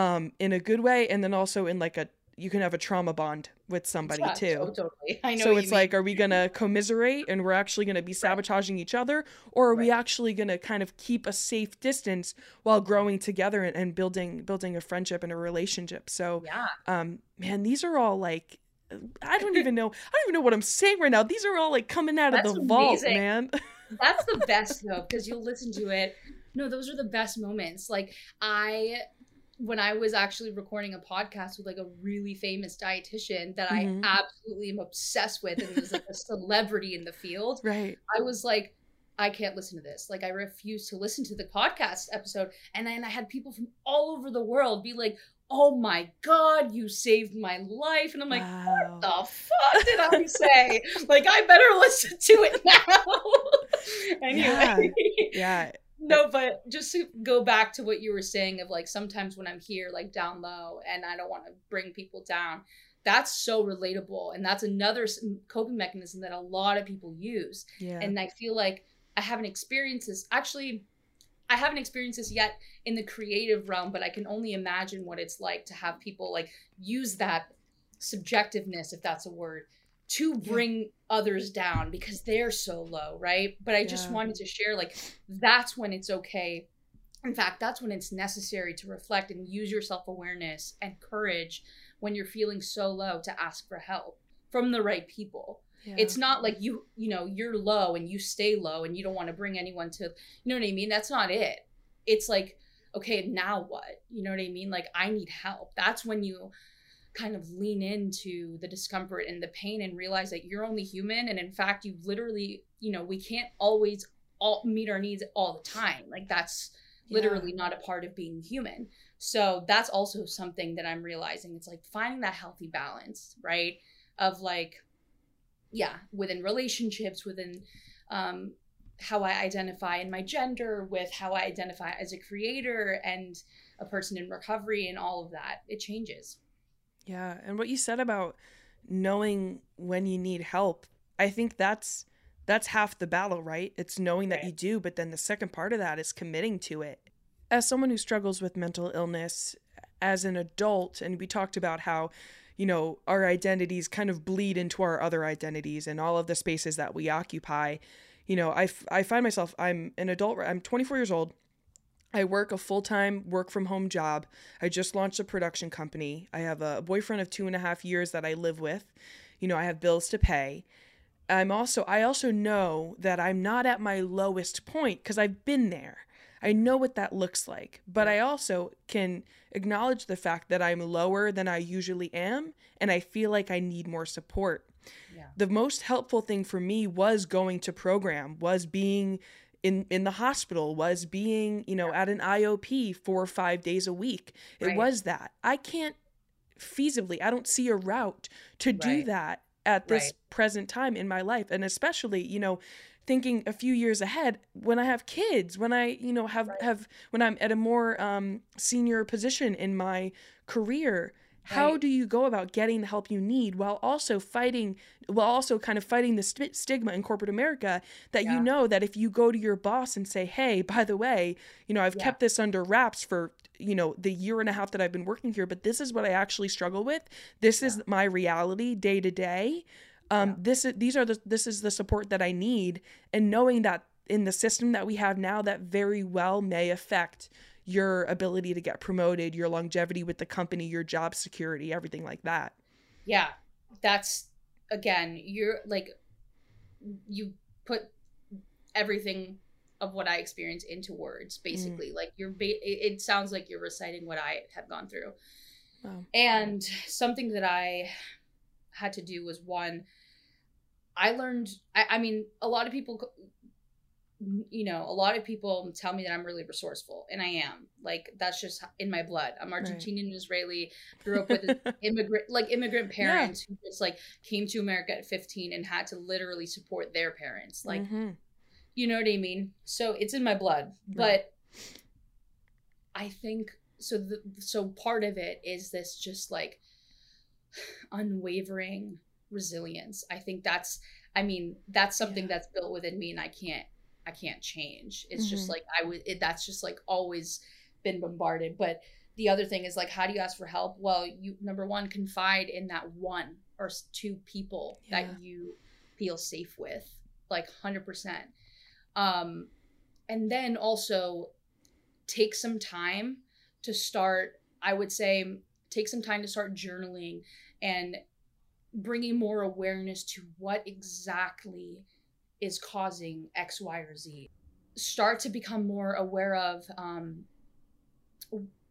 [0.00, 2.78] um in a good way and then also in like a you can have a
[2.78, 5.20] trauma bond with somebody Yeah, too to- totally.
[5.24, 5.44] I know.
[5.44, 5.80] so it's mean.
[5.80, 9.74] like are we gonna commiserate and we're actually gonna be sabotaging each other or are
[9.74, 14.42] we actually gonna kind of keep a safe distance while growing together and, and building
[14.42, 16.66] building a friendship and a relationship so yeah.
[16.86, 18.58] um man these are all like
[19.22, 21.56] i don't even know i don't even know what i'm saying right now these are
[21.58, 23.50] all like coming out of That's the vault man
[24.00, 26.14] That's the best though, because you'll listen to it.
[26.54, 27.90] No, those are the best moments.
[27.90, 28.98] Like I
[29.62, 34.04] when I was actually recording a podcast with like a really famous dietitian that Mhm.
[34.04, 38.22] I absolutely am obsessed with and was like a celebrity in the field, right I
[38.22, 38.74] was like,
[39.18, 40.08] I can't listen to this.
[40.08, 42.50] Like I refuse to listen to the podcast episode.
[42.74, 45.18] And then I had people from all over the world be like,
[45.50, 48.14] Oh my god, you saved my life.
[48.14, 48.98] And I'm like, wow.
[49.02, 50.80] the fuck did I say?
[51.08, 54.22] like, I better listen to it now.
[54.22, 54.92] anyway.
[55.32, 59.36] yeah No, but just to go back to what you were saying of like sometimes
[59.36, 62.62] when I'm here, like down low, and I don't want to bring people down,
[63.04, 64.34] that's so relatable.
[64.34, 65.06] And that's another
[65.48, 67.66] coping mechanism that a lot of people use.
[67.78, 68.84] yeah And I feel like
[69.16, 70.26] I haven't experienced this.
[70.32, 70.84] Actually,
[71.50, 75.18] I haven't experienced this yet in the creative realm, but I can only imagine what
[75.18, 76.48] it's like to have people like
[76.80, 77.52] use that
[78.00, 79.64] subjectiveness, if that's a word,
[80.10, 80.52] to Yeah.
[80.52, 83.56] bring others down because they're so low, right?
[83.60, 84.14] But I just Yeah.
[84.16, 84.96] wanted to share like
[85.28, 86.68] that's when it's okay.
[87.24, 91.62] In fact, that's when it's necessary to reflect and use your self awareness and courage
[92.00, 94.18] when you're feeling so low to ask for help
[94.50, 95.94] from the right people yeah.
[95.98, 99.14] it's not like you you know you're low and you stay low and you don't
[99.14, 100.10] want to bring anyone to you
[100.46, 101.66] know what i mean that's not it
[102.06, 102.58] it's like
[102.94, 106.50] okay now what you know what i mean like i need help that's when you
[107.20, 111.28] kind of lean into the discomfort and the pain and realize that you're only human
[111.28, 114.06] and in fact you literally you know we can't always
[114.38, 116.04] all meet our needs all the time.
[116.10, 116.70] Like that's
[117.08, 117.16] Yeah.
[117.16, 118.88] literally not a part of being human.
[119.18, 121.54] So that's also something that i'm realizing.
[121.54, 123.78] It's like finding that healthy balance right
[124.18, 124.82] of like
[125.72, 127.62] yeah within relationships within
[128.10, 128.52] um
[128.98, 133.42] how i identify in my gender with how i identify as a creator and
[133.78, 136.36] a person in recovery and all of that it changes
[137.06, 138.36] Yeah, and what you said about
[138.88, 140.86] knowing when you need help,
[141.18, 142.06] I think that's
[142.46, 143.72] that's half the battle, right?
[143.76, 146.82] It's knowing that you do, but then the second part of that is committing to
[146.82, 146.98] it.
[147.50, 149.54] As someone who struggles with mental illness
[150.02, 152.10] as an adult and we talked about how
[152.60, 156.34] you know, our identities kind of bleed into our other identities and all of the
[156.34, 157.78] spaces that we occupy.
[158.26, 161.32] You know, I, f- I find myself, I'm an adult, I'm 24 years old.
[162.12, 164.26] I work a full time work from home job.
[164.60, 166.28] I just launched a production company.
[166.32, 168.84] I have a boyfriend of two and a half years that I live with.
[169.38, 170.64] You know, I have bills to pay.
[171.28, 175.70] I'm also, I also know that I'm not at my lowest point because I've been
[175.70, 175.98] there.
[176.42, 180.80] I know what that looks like, but I also can acknowledge the fact that I'm
[180.80, 184.66] lower than I usually am and I feel like I need more support.
[185.14, 185.26] Yeah.
[185.36, 189.18] The most helpful thing for me was going to program, was being
[189.62, 193.86] in in the hospital, was being, you know, at an IOP 4 or 5 days
[193.86, 194.32] a week.
[194.58, 194.76] It Right.
[194.76, 195.32] was that.
[195.44, 195.96] I can't
[196.58, 200.12] feasibly, I don't see a route to do that at this Right.
[200.30, 202.58] present time in my life and especially, you know,
[203.06, 206.62] thinking a few years ahead when I have kids, when I, you know, have Right.
[206.62, 210.12] have when I'm at a more um, senior position in my
[210.46, 211.12] career.
[211.44, 211.80] How Right.
[211.80, 214.76] do you go about getting the help you need while also fighting,
[215.08, 218.34] while also kind of fighting the st- stigma in corporate America that Yeah.
[218.34, 221.36] you know that if you go to your boss and say, "Hey, by the way,
[221.66, 222.04] you know, I've Yeah.
[222.04, 225.04] kept this under wraps for you know the year and a half that I've been
[225.04, 227.02] working here, but this is what I actually struggle with.
[227.40, 229.64] This is my reality day to day.
[230.10, 230.34] Um, Yeah.
[230.38, 232.80] this is these are the this is the support that I need,
[233.12, 237.28] and knowing that in the system that we have now, that very well may affect
[237.64, 242.22] your ability to get promoted, your longevity with the company, your job security, everything like
[242.22, 242.54] that.
[243.04, 243.28] yeah
[243.82, 244.26] that's
[244.70, 245.88] again you're like
[247.08, 247.32] you
[247.64, 247.82] put
[248.74, 249.38] everything
[249.80, 251.50] of what i experience into words mm-hmm.
[251.52, 255.12] basically like you're ba- it, it sounds like you're reciting what i have gone through
[255.82, 256.04] Wow.
[256.12, 257.88] and something that i
[258.70, 259.84] had to do was one
[260.96, 263.10] i learned i, I mean a lot of people
[264.50, 267.66] you know a lot of people tell me that i'm really resourceful and i am.
[267.82, 269.32] Like that's just in my blood.
[269.40, 270.70] I'm argentinian israeli
[271.02, 271.44] grew up with
[271.82, 275.96] immigrant like immigrant parents who just like came to america at 15 and had to
[275.96, 278.16] literally support their parents like Mhm.
[278.74, 279.52] you know what i mean?
[279.64, 280.72] So it's in my blood.
[280.94, 281.24] Right.
[281.24, 281.32] but
[282.94, 286.60] i think so the, so part of it is this just like
[287.92, 288.98] unwavering
[289.30, 290.04] resilience.
[290.10, 290.80] I think that's
[291.16, 292.34] i mean that's something Yeah.
[292.34, 293.66] that's built within me and i can't
[294.10, 295.50] i can't change it's just Mhm.
[295.50, 297.40] like i would that's just like always
[297.82, 298.82] been bombarded but
[299.16, 301.88] the other thing is like how do you ask for help well you number one
[301.88, 305.02] confide in that one or two people Yeah.
[305.06, 305.54] that you
[305.96, 306.88] feel safe with
[307.30, 308.24] like 100%
[308.96, 309.48] um
[310.08, 311.30] and then also
[312.06, 313.18] take some time
[313.62, 315.38] to start i would say
[315.70, 317.22] take some time to start journaling
[317.62, 317.96] and
[318.74, 321.82] bringing more awareness to what exactly
[322.40, 324.30] is causing x y or z.
[324.76, 327.24] Start to become more aware of um,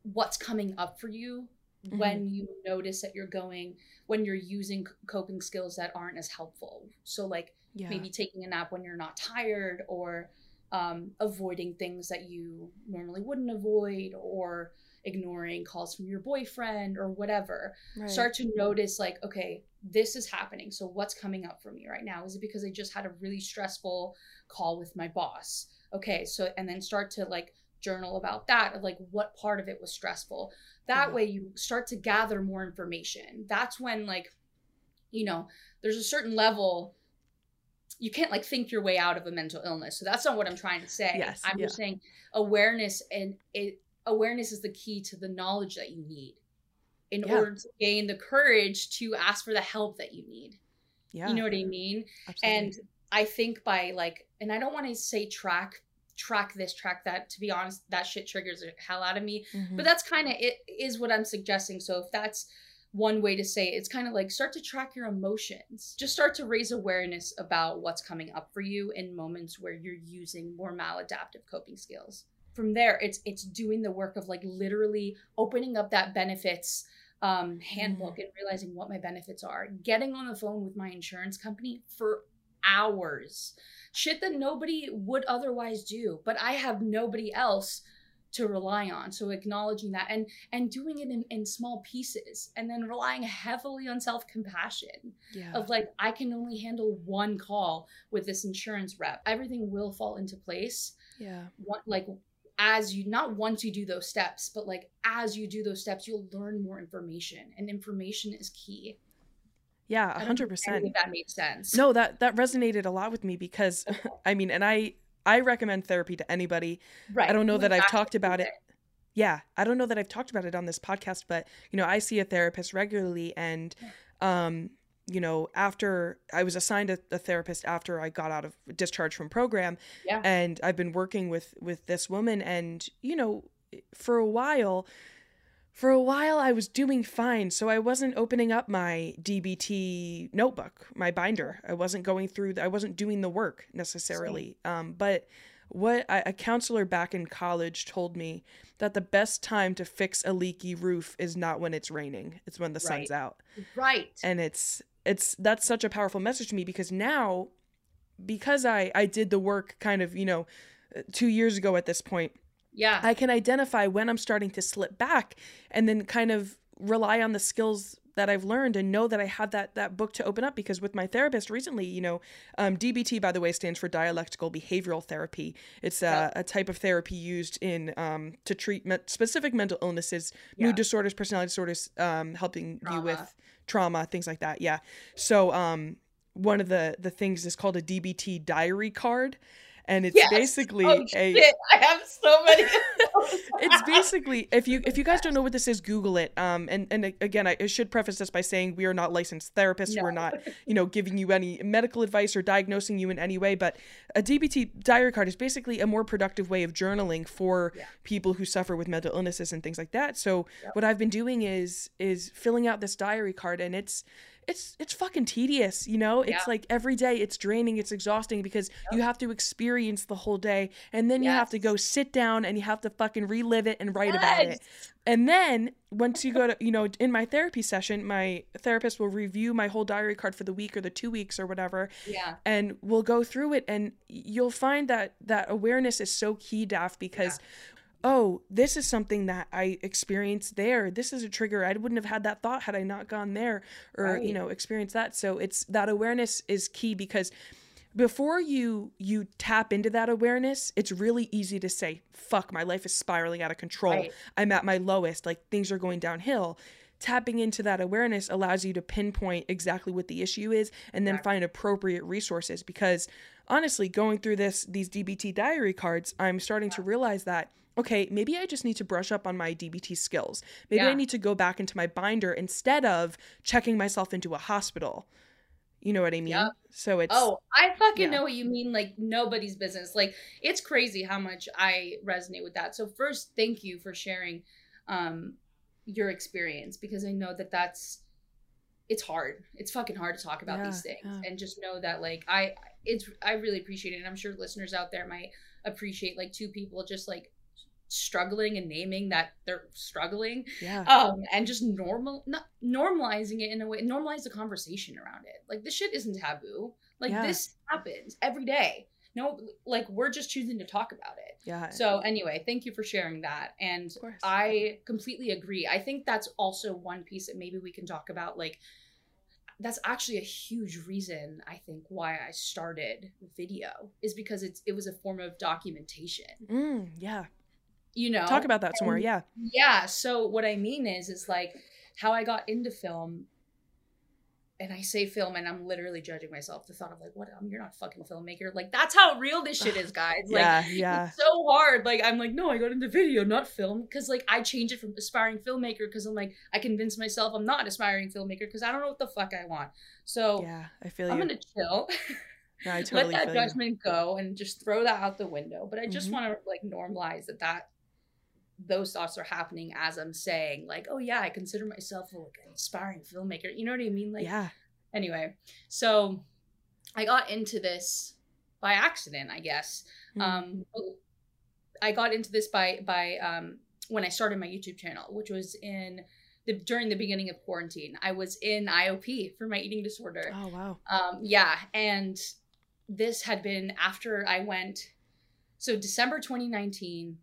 [0.03, 1.47] what's coming up for you
[1.91, 3.75] when you notice that you're going
[4.07, 6.85] when you're using coping skills that aren't as helpful.
[7.03, 7.89] So like Yeah.
[7.89, 10.29] maybe taking a nap when you're not tired or
[10.71, 14.71] um, avoiding things that you normally wouldn't avoid or
[15.05, 18.09] ignoring calls from your boyfriend or whatever Right.
[18.09, 20.71] start to notice like okay this is happening.
[20.71, 22.25] So what's coming up for me right now?
[22.25, 24.15] Is it because i just had a really stressful
[24.49, 25.67] call with my boss?
[25.93, 29.67] Okay so and then start to like journal about that of like what part of
[29.69, 30.51] it was stressful.
[30.87, 31.13] That Mhm.
[31.13, 33.45] way you start to gather more information.
[33.47, 34.33] That's when like
[35.11, 35.47] you know
[35.81, 36.95] there's a certain level
[37.99, 39.97] you can't like think your way out of a mental illness.
[39.99, 41.15] So that's not what i'm trying to say.
[41.17, 41.65] Yes, i'm yeah.
[41.65, 41.99] just saying
[42.33, 46.35] awareness and it awareness is the key to the knowledge that you need
[47.11, 47.35] in Yeah.
[47.37, 50.59] order to gain the courage to ask for the help that you need
[51.11, 51.27] yeah.
[51.27, 52.57] you know what i mean absolutely.
[52.59, 52.73] and
[53.11, 55.81] i think by like and i don't want to say track
[56.15, 59.45] track this track that to be honest that shit triggers the hell out of me
[59.53, 59.75] Mhm.
[59.77, 62.45] but that's kind of it is what i'm suggesting so if that's
[62.91, 66.11] one way to say it, it's kind of like start to track your emotions just
[66.13, 70.55] start to raise awareness about what's coming up for you in moments where you're using
[70.55, 72.25] more maladaptive coping skills
[72.59, 76.83] from there it's it's doing the work of like literally opening up that benefits
[77.21, 79.67] um, handbook and realizing what my benefits are.
[79.83, 82.23] Getting on the phone with my insurance company for
[82.65, 83.53] hours.
[83.93, 87.81] Shit that nobody would otherwise do but i have nobody else
[88.31, 89.11] to rely on.
[89.11, 93.87] So acknowledging that and and doing it in, in small pieces and then relying heavily
[93.87, 95.53] on self-compassion yeah.
[95.53, 99.21] of like i can only handle one call with this insurance rep.
[99.25, 101.43] Everything will fall into place yeah.
[101.57, 102.07] one, like
[102.59, 106.07] as you not once you do those steps but like as you do those steps
[106.07, 108.97] you'll learn more information and information is key
[109.87, 110.93] Yeah, I a hundred percent.
[110.93, 113.85] that made sense No, that that resonated a lot with me because
[114.25, 114.93] I mean, and I
[115.25, 116.79] I recommend therapy to anybody.
[117.13, 118.49] right I don't know You that I've talked about it.
[119.13, 121.85] yeah, I don't know that I've talked about it on this podcast, but you know,
[121.85, 123.73] I see a therapist regularly and
[124.21, 124.69] um
[125.09, 129.15] you know, after I was assigned a, a, therapist after I got out of discharge
[129.15, 130.21] from program, yeah.
[130.23, 133.45] and I've been working with with this woman, and you know,
[133.93, 134.85] for a while,
[135.71, 140.87] for a while I was doing fine, so I wasn't opening up my DBT notebook,
[140.95, 141.59] my binder.
[141.67, 144.57] I wasn't going through, I wasn't doing the work necessarily.
[144.65, 145.27] Um, but
[145.69, 148.43] what I, a counselor back in college told me
[148.79, 152.59] that the best time to fix a leaky roof is not when it's raining; it's
[152.59, 153.07] when the Right.
[153.07, 153.37] sun's out
[153.75, 154.11] Right.
[154.23, 157.47] and it's it's that's such a powerful message to me because now
[158.23, 160.45] because i i did the work kind of you know
[160.95, 162.31] uh, two years ago at this point
[162.71, 162.99] yeah.
[163.01, 165.35] i can identify when i'm starting to slip back
[165.71, 169.25] and then kind of rely on the skills that i've learned and know that i
[169.25, 172.21] have that that book to open up because with my therapist recently you know
[172.57, 176.31] um, dbt by the way stands for dialectical behavioral therapy it's a, Yep.
[176.35, 180.67] a type of therapy used in um, to treat me- specific mental illnesses Yeah.
[180.67, 183.35] mood disorders personality disorders um, helping you with
[183.67, 184.79] trauma things like that yeah
[185.15, 185.97] so um
[186.33, 189.37] one of the the things is called a dbt diary card
[189.89, 190.29] and it's Yes.
[190.29, 191.55] basically oh, a shit.
[191.73, 192.63] I have so many.
[193.59, 196.67] it's basically if you if you guys don't know what this is google it um
[196.71, 200.11] and and again i should preface this by saying we are not licensed therapists we're
[200.11, 200.33] not
[200.65, 203.75] you know giving you any medical advice or diagnosing you in any way but
[204.15, 207.85] a dbt diary card is basically a more productive way of journaling for Yeah.
[208.03, 211.41] people who suffer with mental illnesses and things like that so what i've been doing
[211.41, 214.03] is is filling out this diary card and it's
[214.49, 216.39] it's it's fucking tedious you know it's Yeah.
[216.47, 220.69] like every day it's draining it's exhausting because you have to experience the whole day
[220.91, 223.77] and then you have to go sit down and you have to fucking relive it
[223.79, 224.61] and write about it
[225.05, 229.07] and then once you go to, you know, in my therapy session, my therapist will
[229.07, 232.35] review my whole diary card for the week or the two weeks or whatever, Yeah.
[232.45, 233.65] and we'll go through it.
[233.67, 237.39] And you'll find that that awareness is so key, Daph, because,
[238.03, 240.89] oh, this is something that I experienced there.
[240.89, 241.65] This is a trigger.
[241.65, 243.61] I wouldn't have had that thought had I not gone there
[243.97, 245.15] or, you know, experienced that.
[245.15, 247.31] So it's that awareness is key because
[247.95, 252.85] before you you tap into that awareness it's really easy to say fuck my life
[252.85, 254.11] is spiraling out of control Right.
[254.37, 256.59] i'm at my lowest like things are going downhill
[256.99, 261.17] tapping into that awareness allows you to pinpoint exactly what the issue is and then
[261.23, 263.07] find appropriate resources because
[263.47, 268.37] honestly going through this these dbt diary cards i'm starting to realize that okay maybe
[268.37, 271.33] i just need to brush up on my dbt skills maybe i need to go
[271.33, 275.07] back into my binder instead of checking myself into a hospital
[275.81, 276.51] you know what i mean Yep.
[276.71, 278.17] so it's Oh, I fucking Yeah.
[278.17, 278.71] know what you mean.
[278.73, 279.95] Like nobody's business.
[279.95, 282.75] Like it's crazy how much I resonate with that.
[282.75, 284.43] So first, thank you for sharing
[284.87, 285.35] um,
[285.85, 287.99] your experience because I know that that's
[288.89, 289.43] it's hard.
[289.55, 291.21] It's fucking hard to talk about these things yeah.
[291.25, 292.53] and just know that like I
[292.85, 293.97] it's I really appreciate it.
[293.97, 295.29] And I'm sure listeners out there might
[295.65, 297.31] appreciate like two people just like
[297.89, 300.83] struggling and naming that they're struggling yeah.
[300.83, 305.43] um and just normal not normalizing it in a way normalize the conversation around it.
[305.49, 306.73] Like this shit isn't taboo.
[306.99, 307.25] Like Yeah.
[307.25, 308.87] this happens every day.
[309.15, 311.39] No like we're just choosing to talk about it.
[311.43, 311.69] Yeah.
[311.69, 313.55] So anyway thank you for sharing that.
[313.59, 313.91] And
[314.23, 315.67] i completely agree.
[315.67, 318.59] I think that's also one piece that maybe we can talk about like
[319.61, 323.67] that's actually a huge reason i think why i started video
[324.01, 326.25] is because it's it was a form of documentation.
[326.47, 327.25] Mm, yeah
[327.99, 329.21] you know talk about that somewhere and- yeah.
[329.59, 331.51] yeah so what i mean is is like
[332.01, 333.25] how i got into film
[334.61, 337.47] and i say film and i'm literally judging myself the thought of like what um,
[337.49, 338.53] you're not a fucking filmmaker?
[338.53, 340.23] Like that's how real this shit is guys.
[340.29, 341.07] Like yeah yeah.
[341.07, 341.85] it's so hard.
[341.85, 343.81] Like i'm like no i got into video not film.
[343.83, 347.45] Because like i change it from aspiring filmmaker because i'm like i convince myself i'm
[347.45, 349.69] not aspiring filmmaker because i don't know what the fuck i want.
[350.05, 351.23] So yeah i feel i'm you.
[351.27, 351.87] gonna chill.
[352.65, 353.47] No, I totally let that feel you.
[353.47, 355.65] judgment go and just throw that out the window.
[355.69, 356.11] But i just Mhm.
[356.11, 357.69] want to like normalize that that
[358.67, 362.51] those thoughts are happening as i'm saying like oh yeah i consider myself like an
[362.51, 364.11] inspiring filmmaker you know what i mean?
[364.11, 364.49] Like yeah.
[364.93, 365.33] anyway
[365.69, 366.23] so
[366.95, 368.15] i got into this
[368.61, 369.85] by accident i guess.
[370.17, 370.21] Mm.
[370.21, 370.65] um
[371.81, 375.55] i got into this by by um when i started my youtube channel which was
[375.55, 376.01] in
[376.49, 377.97] the during the beginning of quarantine.
[378.01, 380.31] I was in iop for my eating disorder.
[380.33, 380.77] Oh wow.
[380.89, 382.17] Um, yeah, and
[382.87, 384.79] this had been after I went.
[385.59, 387.17] So December 2019,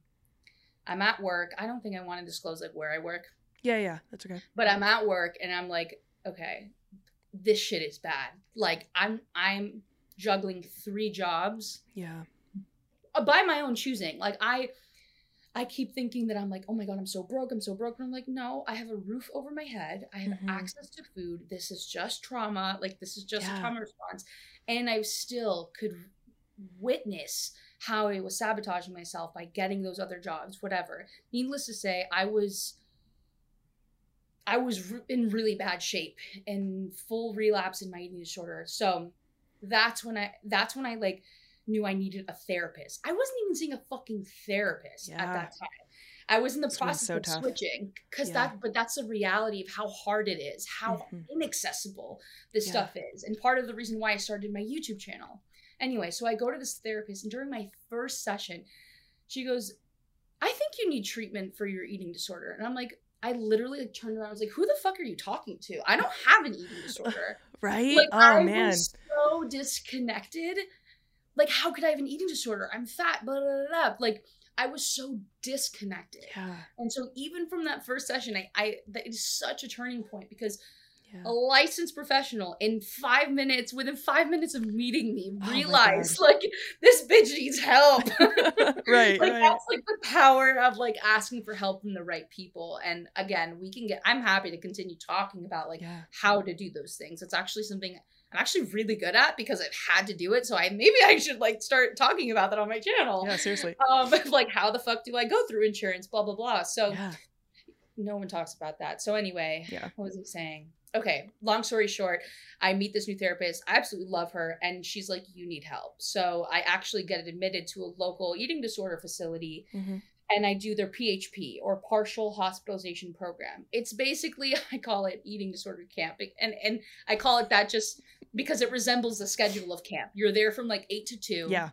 [0.86, 1.52] I'm at work.
[1.58, 3.24] I don't think I want to disclose like where I work,
[3.62, 6.70] yeah yeah that's okay but I'm at work and I'm like, okay,
[7.34, 8.30] this shit is bad.
[8.54, 9.82] Like I'm I'm
[10.18, 12.22] juggling three jobs yeah
[13.14, 14.18] uh, by my own choosing.
[14.18, 14.70] Like I
[15.54, 17.96] I keep thinking that I'm like, oh my god, I'm so broke, I'm so broke.
[17.98, 20.06] And I'm like, no, I have a roof over my head.
[20.12, 20.48] I have Mhm.
[20.48, 21.48] access to food.
[21.48, 22.78] This is just trauma.
[22.80, 23.56] Like this is just Yeah.
[23.56, 24.24] a trauma response.
[24.68, 25.96] And I still could
[26.78, 27.52] witness
[27.86, 31.06] how I was sabotaging myself by getting those other jobs, whatever.
[31.32, 32.74] Needless to say, I was
[34.48, 36.16] I was in really bad shape
[36.46, 38.64] and full relapse in my eating disorder.
[38.66, 39.12] So
[39.62, 41.22] that's when I that's when I like
[41.66, 43.00] knew I needed a therapist.
[43.04, 45.22] I wasn't even seeing a fucking therapist Yeah.
[45.22, 45.68] at that time.
[46.28, 47.42] I was in the process so of tough.
[47.42, 48.34] switching because Yeah.
[48.48, 51.28] that but that's the reality of how hard it is, how Mhm.
[51.28, 52.20] inaccessible
[52.52, 52.72] this Yeah.
[52.72, 53.24] stuff is.
[53.24, 55.42] And part of the reason why I started my YouTube channel.
[55.80, 58.64] Anyway, so I go to this therapist and during my first session,
[59.28, 59.74] she goes,
[60.40, 62.54] I think you need treatment for your eating disorder.
[62.58, 64.28] And I'm like, I literally like turned around.
[64.28, 65.80] I was like, "Who the fuck are you talking to?
[65.86, 67.38] I don't have an eating disorder.
[67.60, 67.96] Right?
[67.96, 68.68] like, oh I man.
[68.68, 70.58] was so disconnected.
[71.34, 72.70] Like, how could I have an eating disorder?
[72.72, 73.24] I'm fat.
[73.24, 73.88] Blah blah blah.
[73.88, 73.96] blah.
[73.98, 74.24] Like,
[74.58, 76.24] I was so disconnected.
[76.36, 76.56] Yeah.
[76.78, 80.28] And so, even from that first session, I, I that is such a turning point
[80.28, 80.58] because
[81.14, 81.22] Yeah.
[81.26, 86.40] a licensed professional in five minutes, within five minutes of meeting me, Oh realized like
[86.82, 88.02] this bitch needs help.
[88.20, 89.40] right, like right.
[89.40, 93.58] that's like the power of like asking for help from the right people and again
[93.60, 96.02] we can get i'm happy to continue talking about like yeah.
[96.22, 97.98] how to do those things it's actually something
[98.32, 101.16] i'm actually really good at because i've had to do it so i maybe i
[101.18, 103.74] should like start talking about that on my channel Yeah, seriously.
[103.90, 107.12] um like how the fuck do i go through insurance blah blah blah so Yeah.
[107.96, 109.88] no one talks about that so anyway Yeah.
[109.96, 112.20] what was it saying okay long story short
[112.60, 115.94] i meet this new therapist i absolutely love her and she's like you need help
[115.98, 120.02] so i actually get admitted to a local eating disorder facility Mhm.
[120.34, 123.64] and I do their PHP or partial hospitalization program.
[123.70, 128.00] It's basically I call it eating disorder camp, and and I call it that just
[128.34, 130.10] because it resembles the schedule of camp.
[130.14, 131.46] You're there from like eight to two.
[131.48, 131.70] Yeah.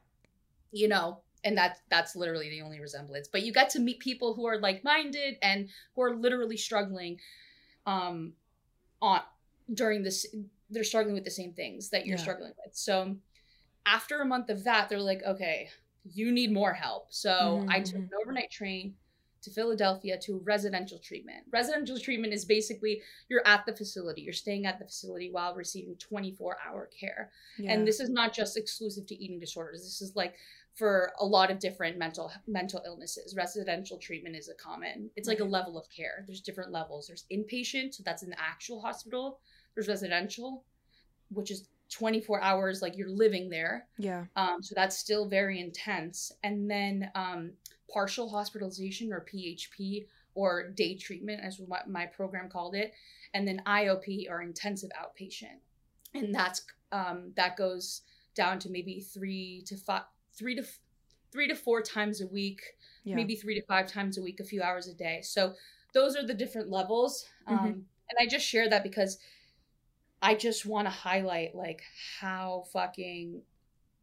[0.71, 1.07] you know,
[1.43, 3.28] and that's that's literally the only resemblance.
[3.28, 7.19] But you get to meet people who are like minded and who are literally struggling,
[7.88, 8.34] um,
[9.03, 9.21] on
[9.73, 10.25] during this.
[10.69, 12.21] They're struggling with the same things that you're Yeah.
[12.23, 12.75] struggling with.
[12.75, 13.17] So
[13.85, 15.69] after a month of that, they're like, okay,
[16.05, 17.13] you need more help.
[17.13, 18.05] So I took Mhm.
[18.05, 18.97] an overnight train
[19.41, 21.45] to Philadelphia to residential treatment.
[21.51, 25.97] Residential treatment is basically you're at the facility, you're staying at the facility while receiving
[25.97, 27.29] 24 hour care.
[27.57, 27.73] yeah.
[27.73, 29.81] And this is not just exclusive to eating disorders.
[29.83, 30.37] This is like
[30.76, 33.36] for a lot of different mental mental illnesses.
[33.36, 35.09] Residential treatment is a common.
[35.15, 36.24] It's like a level of care.
[36.26, 37.07] There's different levels.
[37.07, 39.39] There's inpatient, so that's in the actual hospital.
[39.76, 40.63] There's residential,
[41.30, 43.86] which is 24 hours like you're living there.
[43.97, 44.26] yeah.
[44.36, 46.32] Um, so that's still very intense.
[46.43, 47.51] And then um,
[47.91, 52.93] partial hospitalization or PHP or day treatment, as what my program called it,
[53.36, 55.59] and then IOP or intensive outpatient,
[56.15, 58.01] and that's um, that goes
[58.36, 60.03] down to maybe three to five,
[60.38, 60.63] three to
[61.31, 62.61] three to four times a week,
[63.03, 63.15] Yeah.
[63.15, 65.21] maybe three to five times a week, a few hours a day.
[65.23, 65.55] So
[65.93, 67.25] those are the different levels.
[67.47, 67.71] Um, Mhm.
[67.73, 69.17] and I just share that because
[70.21, 71.81] I just want to highlight like
[72.19, 73.43] how fucking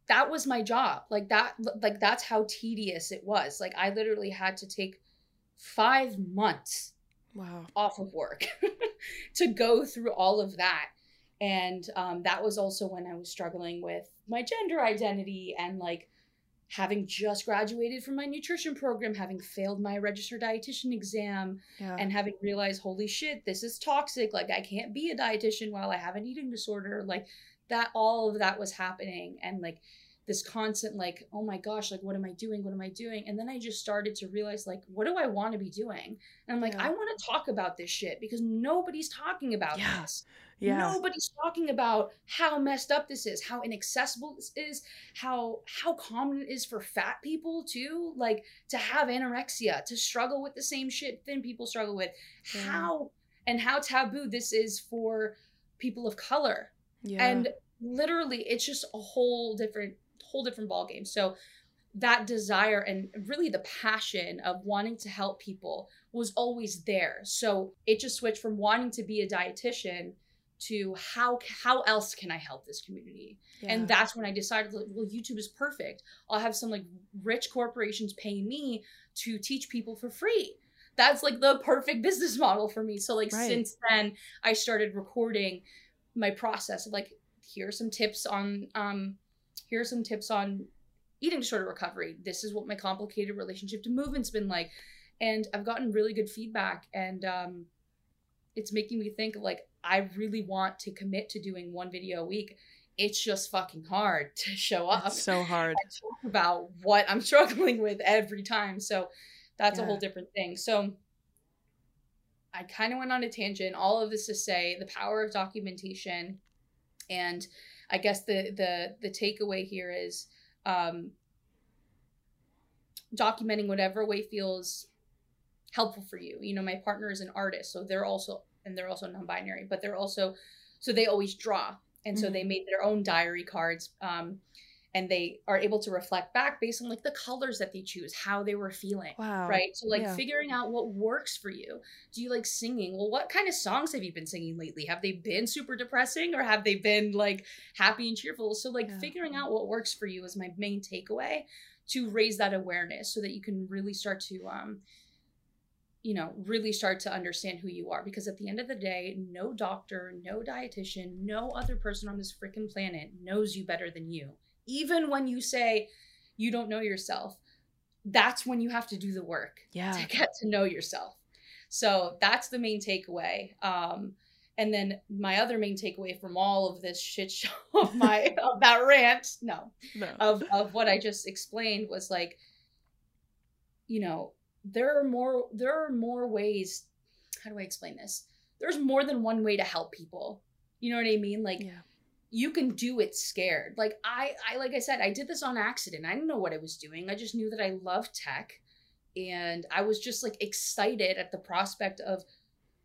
[0.07, 1.03] that was my job.
[1.09, 3.59] Like that like that's how tedious it was.
[3.61, 5.01] Like I literally had to take
[5.57, 6.93] 5 months
[7.33, 7.65] Wow.
[7.77, 8.45] off of work
[9.35, 10.89] to go through all of that.
[11.39, 16.09] And um, that was also when I was struggling with my gender identity and like
[16.71, 21.97] having just graduated from my nutrition program, having failed my registered dietitian exam, Yeah.
[21.99, 24.31] and having realized, holy shit, this is toxic.
[24.33, 27.03] Like, I can't be a dietitian while I have an eating disorder.
[27.05, 27.27] Like,
[27.67, 29.37] that all of that was happening.
[29.43, 29.79] And like,
[30.27, 32.63] this constant, like, oh my gosh, like, what am I doing?
[32.63, 33.23] What am I doing?
[33.27, 36.17] And then I just started to realize, like, what do I want to be doing?
[36.47, 36.85] And I'm like, Yeah.
[36.85, 40.01] I want to talk about this shit because nobody's talking about Yeah.
[40.01, 40.23] this.
[40.59, 40.93] yeah.
[40.93, 44.83] Nobody's talking about how messed up this is, how inaccessible this is,
[45.15, 50.41] how how common it is for fat people too, like to have anorexia, to struggle
[50.43, 52.11] with the same shit thin people struggle with.
[52.53, 52.61] Yeah.
[52.61, 53.11] How
[53.47, 55.35] and how taboo this is for
[55.79, 56.71] people of color.
[57.01, 57.25] yeah.
[57.25, 57.49] And
[57.83, 59.95] literally it's just a whole different
[60.31, 61.05] whole different ball game.
[61.05, 61.35] So
[61.95, 67.19] that desire and really the passion of wanting to help people was always there.
[67.23, 70.13] So it just switched from wanting to be a dietitian
[70.67, 73.39] to how how else can I help this community?
[73.61, 73.73] yeah.
[73.73, 76.03] And that's when I decided, like, well, YouTube is perfect.
[76.29, 76.85] I'll have some like
[77.23, 78.83] rich corporations pay me
[79.15, 80.55] to teach people for free.
[80.97, 82.97] That's like the perfect business model for me.
[82.99, 83.47] So like Right.
[83.47, 84.13] since then,
[84.43, 85.61] I started recording
[86.15, 87.11] my process of like,
[87.41, 89.15] here are some tips on um,
[89.67, 90.65] here are some tips on
[91.21, 92.17] eating disorder recovery.
[92.23, 94.71] This is what my complicated relationship to movement's been like,
[95.19, 97.65] and I've gotten really good feedback, and um,
[98.55, 102.25] it's making me think like I really want to commit to doing one video a
[102.25, 102.57] week.
[102.97, 105.75] It's just fucking hard to show up it's so hard.
[105.81, 108.79] and talk about what I'm struggling with every time.
[108.79, 109.09] So
[109.57, 110.57] that's a whole different thing.
[110.57, 110.91] So
[112.53, 113.75] I kind of went on a tangent.
[113.75, 116.39] All of this to say the power of documentation,
[117.09, 117.45] and
[117.91, 120.27] I guess the the the takeaway here is
[120.65, 121.11] um,
[123.15, 124.87] documenting whatever way feels
[125.71, 126.37] helpful for you.
[126.41, 129.81] You know, my partner is an artist, so they're also and they're also non-binary, but
[129.81, 130.35] they're also
[130.79, 131.75] so they always draw.
[132.03, 132.33] And so mm-hmm.
[132.33, 133.91] they made their own diary cards.
[134.01, 134.39] Um,
[134.93, 138.13] and they are able to reflect back based on like the colors that they choose,
[138.13, 139.13] how they were feeling.
[139.17, 139.47] Wow.
[139.47, 139.69] Right.
[139.73, 140.15] So like yeah.
[140.15, 141.79] figuring out what works for you.
[142.11, 142.97] Do you like singing?
[142.97, 144.85] Well, what kind of songs have you been singing lately?
[144.85, 148.53] Have they been super depressing or have they been like happy and cheerful?
[148.53, 148.99] So like yeah.
[148.99, 151.45] figuring out what works for you is my main takeaway
[151.89, 154.79] to raise that awareness so that you can really start to um
[156.03, 158.03] you know, really start to understand who you are.
[158.03, 162.17] Because at the end of the day, no doctor, no dietitian, no other person on
[162.17, 164.31] this freaking planet knows you better than you.
[164.67, 165.89] Even when you say
[166.37, 167.37] you don't know yourself,
[168.05, 169.91] that's when you have to do the work yeah.
[169.91, 171.15] to get to know yourself.
[171.69, 173.53] So that's the main takeaway.
[173.63, 174.13] Um,
[174.57, 177.49] and then my other main takeaway from all of this shit show
[177.81, 182.37] of my of that rant, no, no, of of what I just explained was like,
[183.87, 184.33] you know,
[184.65, 186.83] there are more there are more ways
[187.43, 188.25] how do i explain this
[188.59, 190.41] there's more than one way to help people
[190.79, 191.79] you know what i mean like yeah.
[192.31, 193.75] You can do it scared.
[193.77, 196.05] Like i i like i said i did this on accident.
[196.05, 197.09] I didn't know what i was doing.
[197.09, 198.53] I just knew that i love tech
[199.17, 202.23] and i was just like excited at the prospect of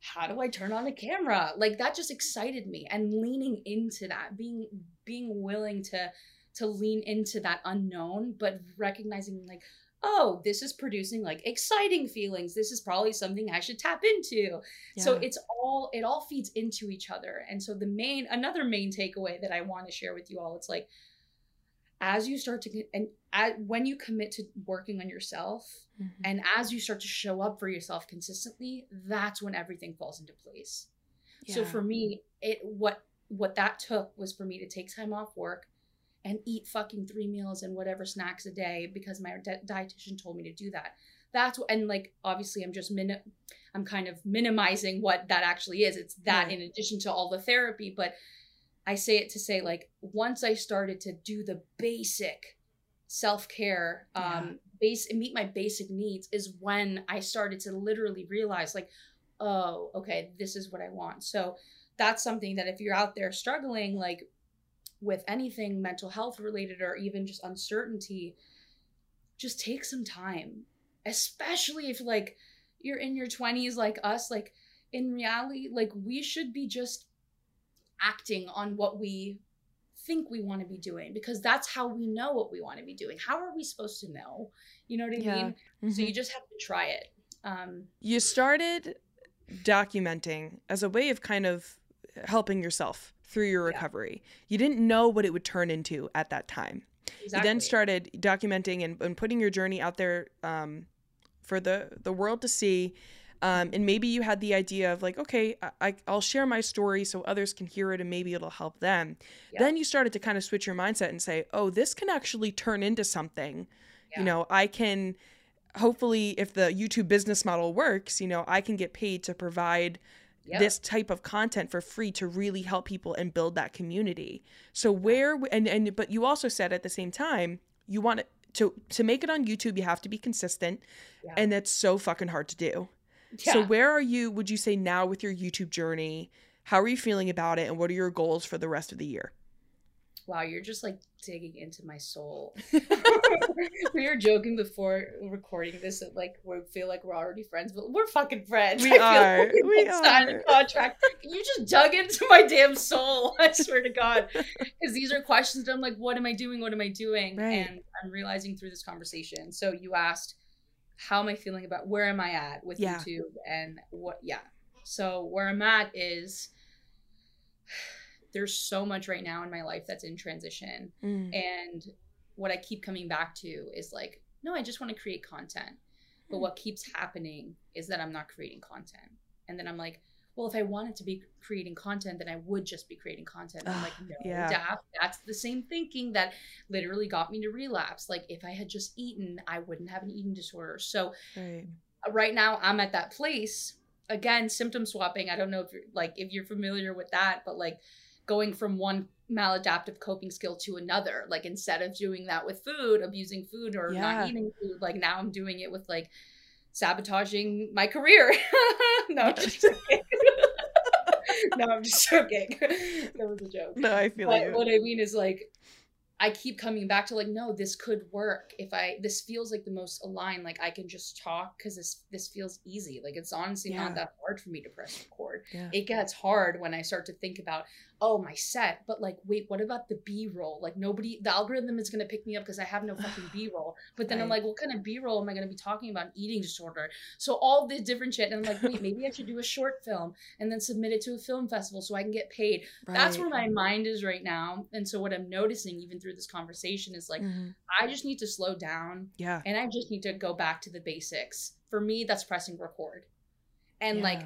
[0.01, 1.53] how do i turn on a camera?
[1.57, 4.69] Like that just excited me and leaning into that being
[5.05, 6.11] being willing to
[6.57, 9.63] to lean into that unknown but recognizing like
[10.03, 12.55] oh, this is producing like exciting feelings.
[12.55, 14.61] This is probably something I should tap into.
[14.97, 15.03] Yeah.
[15.03, 17.45] So it's all, it all feeds into each other.
[17.51, 20.57] And so the main, another main takeaway that I want to share with you all,
[20.57, 20.89] it's like,
[22.01, 25.67] as you start to, and at, when you commit to working on yourself,
[26.01, 26.23] mm-hmm.
[26.25, 30.35] and as you start to show up for yourself consistently, that's when everything falls into
[30.35, 30.89] place.
[31.47, 31.55] Yeah.
[31.57, 35.37] So for me, it, what, what that took was for me to take time off
[35.37, 35.67] work
[36.27, 40.37] and eat fucking three meals and whatever snacks a day because my di- dietitian told
[40.37, 40.97] me to do that.
[41.33, 43.17] That's what, and like obviously I'm just min,
[43.75, 45.97] I'm kind of minimizing what that actually is.
[45.97, 46.57] It's that yeah.
[46.57, 48.15] in addition to all the therapy, but
[48.89, 52.59] I say it to say like once I started to do the basic
[53.07, 54.53] self care, um, yeah.
[54.81, 58.89] base meet my basic needs is when I started to literally realize like,
[59.39, 61.23] oh, okay, this is what I want.
[61.23, 61.55] So
[61.99, 64.29] that's something that if you're out there struggling, like
[65.07, 68.37] with anything mental health related or even just uncertainty,
[69.39, 70.65] just take some time.
[71.07, 72.37] Especially if like
[72.81, 74.53] you're in your 20s like us, like
[74.93, 77.07] in reality, like we should be just
[78.03, 79.39] acting on what we
[80.07, 82.85] think we want to be doing because that's how we know what we want to
[82.85, 83.19] be doing.
[83.25, 84.51] How are we supposed to know?
[84.89, 85.35] You know what I yeah.
[85.35, 85.47] mean?
[85.85, 85.91] Mm-hmm.
[85.91, 87.13] So you just have to try it.
[87.45, 88.97] Um, you started
[89.63, 91.79] documenting as a way of kind of
[92.25, 94.23] helping yourself through your recovery.
[94.23, 94.31] Yeah.
[94.49, 96.83] You didn't know what it would turn into at that time.
[97.25, 97.39] Exactly.
[97.39, 100.87] You then started documenting and, and putting your journey out there um,
[101.43, 102.95] for the, the world to see.
[103.43, 107.05] Um, and maybe you had the idea of like, okay, I, will share my story
[107.05, 109.17] so others can hear it and maybe it'll help them.
[109.53, 109.61] Yeah.
[109.61, 112.51] Then you started to kind of switch your mindset and say, oh, this can actually
[112.51, 113.67] turn into something.
[114.13, 114.21] Yeah.
[114.21, 115.17] You know, I can
[115.77, 119.99] hopefully, if the YouTube business model works, you know, I can get paid to provide
[120.47, 120.61] yep.
[120.61, 124.43] this type of content for free to really help people and build that community.
[124.73, 128.23] So where and and but you also said at the same time you want
[128.55, 130.83] to to make it on YouTube you have to be consistent
[131.25, 131.35] yeah.
[131.37, 132.89] and that's so fucking hard to do.
[133.39, 133.55] Yeah.
[133.55, 136.31] So where are you would you say now with your YouTube journey?
[136.65, 138.99] How are you feeling about it and what are your goals for the rest of
[138.99, 139.33] the year?
[140.27, 142.57] Wow, you're just like digging into my soul.
[143.95, 147.91] we were joking before recording this that like we feel like we're already friends, but
[147.91, 148.83] we're fucking friends.
[148.83, 149.39] We I are.
[149.41, 151.05] Like we, we signed a contract.
[151.23, 153.37] you just dug into my damn soul.
[153.39, 156.61] I swear to God, because these are questions that I'm like, what am I doing?
[156.61, 157.37] What am I doing?
[157.37, 157.67] Right.
[157.69, 159.53] And I'm realizing through this conversation.
[159.53, 160.35] So you asked,
[160.97, 162.99] how am I feeling about where am I at with yeah.
[162.99, 164.19] YouTube and what?
[164.23, 164.39] Yeah.
[164.85, 166.49] So where I'm at is
[168.33, 170.93] there's so much right now in my life that's in transition.
[171.03, 171.35] Mm.
[171.35, 171.85] And
[172.37, 175.77] what I keep coming back to is like, no, I just want to create content.
[176.31, 176.41] But mm.
[176.41, 179.11] what keeps happening is that I'm not creating content.
[179.49, 180.01] And then I'm like,
[180.37, 183.65] well, if I wanted to be creating content, then I would just be creating content.
[183.67, 184.77] And I'm like, no, yeah.
[185.01, 186.35] that's the same thinking that
[186.69, 188.09] literally got me to relapse.
[188.11, 190.79] Like, if I had just eaten, I wouldn't have an eating disorder.
[190.79, 191.67] So, right,
[192.11, 193.75] right now, I'm at that place.
[194.09, 195.31] Again, symptom swapping.
[195.31, 197.79] I don't know if you're like if you're familiar with that, but like
[198.27, 201.25] going from one maladaptive coping skill to another.
[201.29, 204.01] Like instead of doing that with food, abusing food or yeah.
[204.01, 206.11] not eating food, like now I'm doing it with like
[206.73, 208.33] sabotaging my career.
[209.11, 210.01] no, I'm just joking.
[211.57, 212.57] no, I'm just joking.
[212.61, 213.77] that was a joke.
[213.77, 214.53] No, I feel but you.
[214.53, 215.51] What I mean is like
[216.19, 218.97] I keep coming back to like, no, this could work if I.
[219.03, 220.45] This feels like the most aligned.
[220.45, 223.01] Like I can just talk because this this feels easy.
[223.05, 223.85] Like it's honestly Yeah.
[223.85, 225.45] not that hard for me to press record.
[225.53, 225.69] Yeah.
[225.73, 227.67] It gets hard when I start to think about,
[228.01, 228.83] oh, my set.
[228.87, 230.59] But like, wait, what about the B roll?
[230.63, 233.49] Like nobody, the algorithm is gonna pick me up because I have no fucking B
[233.55, 233.77] roll.
[233.97, 236.09] But then I'm like, what kind of B roll am I gonna be talking about?
[236.15, 236.91] Eating disorder.
[237.19, 239.85] So all this different shit, and I'm like, wait, maybe I should do a short
[239.85, 242.65] film and then submit it to a film festival so I can get paid.
[242.87, 244.67] That's where my mind is right now.
[244.73, 247.55] And so what I'm noticing even through this conversation is like Mhm.
[247.81, 249.43] I just need to slow down Yeah.
[249.47, 251.53] and I just need to go back to the basics.
[251.71, 253.07] For me that's pressing record.
[253.81, 254.23] And like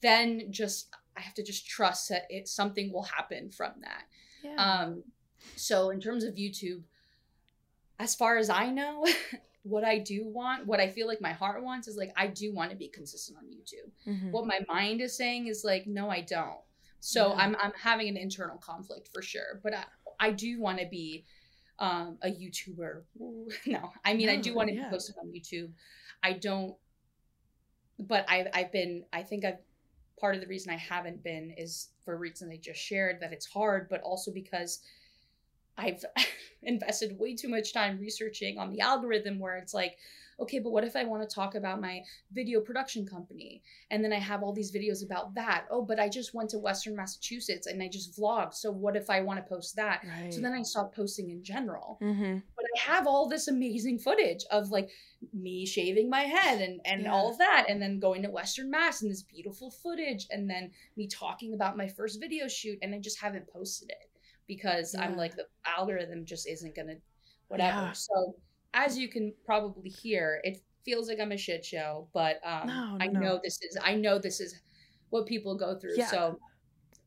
[0.00, 4.04] then just I have to just trust that it something will happen from that.
[4.42, 4.56] Yeah.
[4.56, 5.04] Um
[5.56, 6.82] so in terms of YouTube
[7.98, 9.06] as far as I know
[9.64, 12.52] what I do want, what I feel like my heart wants is like I do
[12.52, 14.30] want to be consistent on YouTube Mhm.
[14.32, 16.60] what my mind is saying is like no i don't
[17.00, 17.34] so Yeah.
[17.42, 19.84] i'm i'm having an internal conflict for sure but i
[20.18, 21.24] i do want to be
[21.78, 23.02] um a youtuber
[23.66, 24.84] no i mean i do want to yeah.
[24.84, 25.70] be posted on youtube
[26.22, 26.74] i don't
[27.98, 29.58] but i've i've been i think i've
[30.22, 33.44] part of the reason i haven't been is for reasons i just shared that it's
[33.46, 34.80] hard but also because
[35.76, 36.04] I've
[36.62, 39.96] invested way too much time researching on the algorithm where it's like,
[40.42, 42.00] okay, but what if I want to talk about my
[42.32, 43.62] video production company?
[43.90, 45.66] And then I have all these videos about that.
[45.70, 48.54] Oh, but I just went to Western Massachusetts and I just vlogged.
[48.54, 50.02] So what if I want to post that?
[50.04, 50.32] right.
[50.32, 51.98] So then I stopped posting in general.
[52.00, 54.90] hmm But I have all this amazing footage of like
[55.32, 57.12] me shaving my head and, and Yeah.
[57.12, 57.66] all of that.
[57.68, 60.26] And then going to Western Mass and this beautiful footage.
[60.30, 62.78] And then me talking about my first video shoot.
[62.82, 64.10] And I just haven't posted it
[64.46, 66.96] because I'm like, the algorithm just isn't going to,
[67.48, 67.78] whatever.
[67.86, 67.92] Yeah.
[67.92, 68.34] So
[68.74, 72.08] as you can probably hear, it feels like I'm a shit show.
[72.12, 73.20] But um, No, no, I no.
[73.20, 74.54] know this is, I know this is
[75.10, 75.96] what people go through.
[75.96, 76.06] Yeah.
[76.06, 76.38] So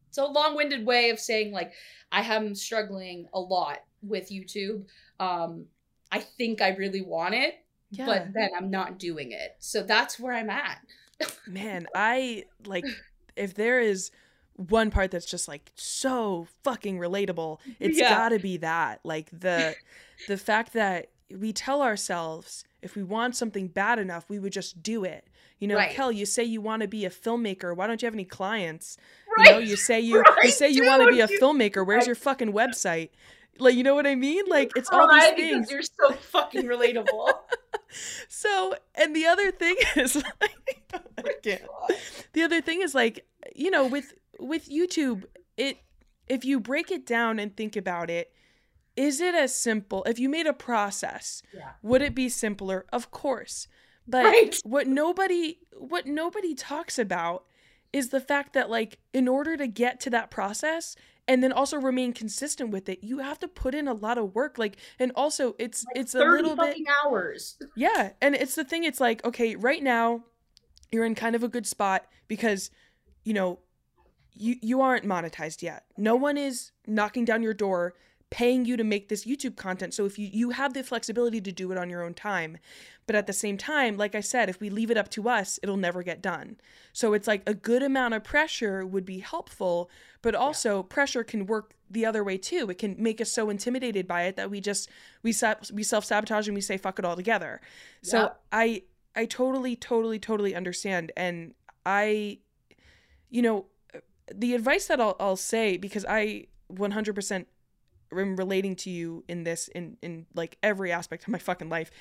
[0.07, 1.73] it's a long-winded way of saying like
[2.11, 4.85] I am struggling a lot with YouTube.
[5.19, 5.65] Um,
[6.11, 7.55] I think I really want it,
[7.89, 8.05] Yeah.
[8.05, 9.55] but then I'm not doing it.
[9.59, 10.79] So that's where I'm at.
[11.47, 12.85] Man, I like
[13.35, 14.11] if there is
[14.57, 18.09] one part that's just like so fucking relatable, it's Yeah.
[18.09, 18.99] got to be that.
[19.03, 19.75] Like the
[20.27, 24.83] the fact that we tell ourselves if we want something bad enough, we would just
[24.83, 25.27] do it.
[25.59, 25.91] You know, Right.
[25.91, 27.75] Kel, you say you want to be a filmmaker.
[27.75, 28.97] Why don't you have any clients?
[29.37, 31.85] You know, you say you you say you want to be a filmmaker.
[31.85, 32.07] Where's Right.
[32.07, 33.09] your fucking website?
[33.57, 34.43] Like, you know what I mean?
[34.47, 35.71] Like, it's all these things.
[35.71, 37.29] You're so fucking relatable.
[38.27, 41.61] So, and the other thing is, like, I can't.
[42.33, 45.23] The other thing is, like, you know, with with YouTube,
[45.55, 45.77] it
[46.27, 48.33] if you break it down and think about it,
[48.95, 50.03] is it as simple?
[50.05, 51.71] If you made a process, Yeah.
[51.81, 52.85] would it be simpler?
[52.93, 53.67] Of course.
[54.07, 54.59] But Right.
[54.63, 57.45] what nobody what nobody talks about
[57.91, 60.95] is the fact that like in order to get to that process
[61.27, 64.35] and then also remain consistent with it, you have to put in a lot of
[64.35, 64.57] work.
[64.57, 67.57] Like and also it's it's a 30 little bit hours.
[67.75, 68.83] yeah, and it's the thing.
[68.83, 70.23] It's like okay, right now,
[70.91, 72.69] you're in kind of a good spot because,
[73.23, 73.59] you know,
[74.33, 75.85] you you aren't monetized yet.
[75.97, 77.95] No one is knocking down your door,
[78.29, 79.93] paying you to make this YouTube content.
[79.93, 82.57] So if you you have the flexibility to do it on your own time,
[83.05, 85.59] but at the same time, like I said, if we leave it up to us,
[85.61, 86.57] it'll never get done.
[86.91, 89.89] So it's like a good amount of pressure would be helpful,
[90.21, 92.69] but also pressure can work the other way too.
[92.69, 94.89] It can make us so intimidated by it that we just
[95.21, 95.33] we
[95.71, 97.61] we self sabotage and we say fuck it all together.
[98.01, 98.83] So I
[99.15, 101.53] I totally totally totally understand and
[101.85, 102.39] I
[103.29, 103.67] you know
[104.33, 107.45] the advice that I'll I'll say because I 100%
[108.21, 111.91] am relating to you in this in in like every aspect of my fucking life.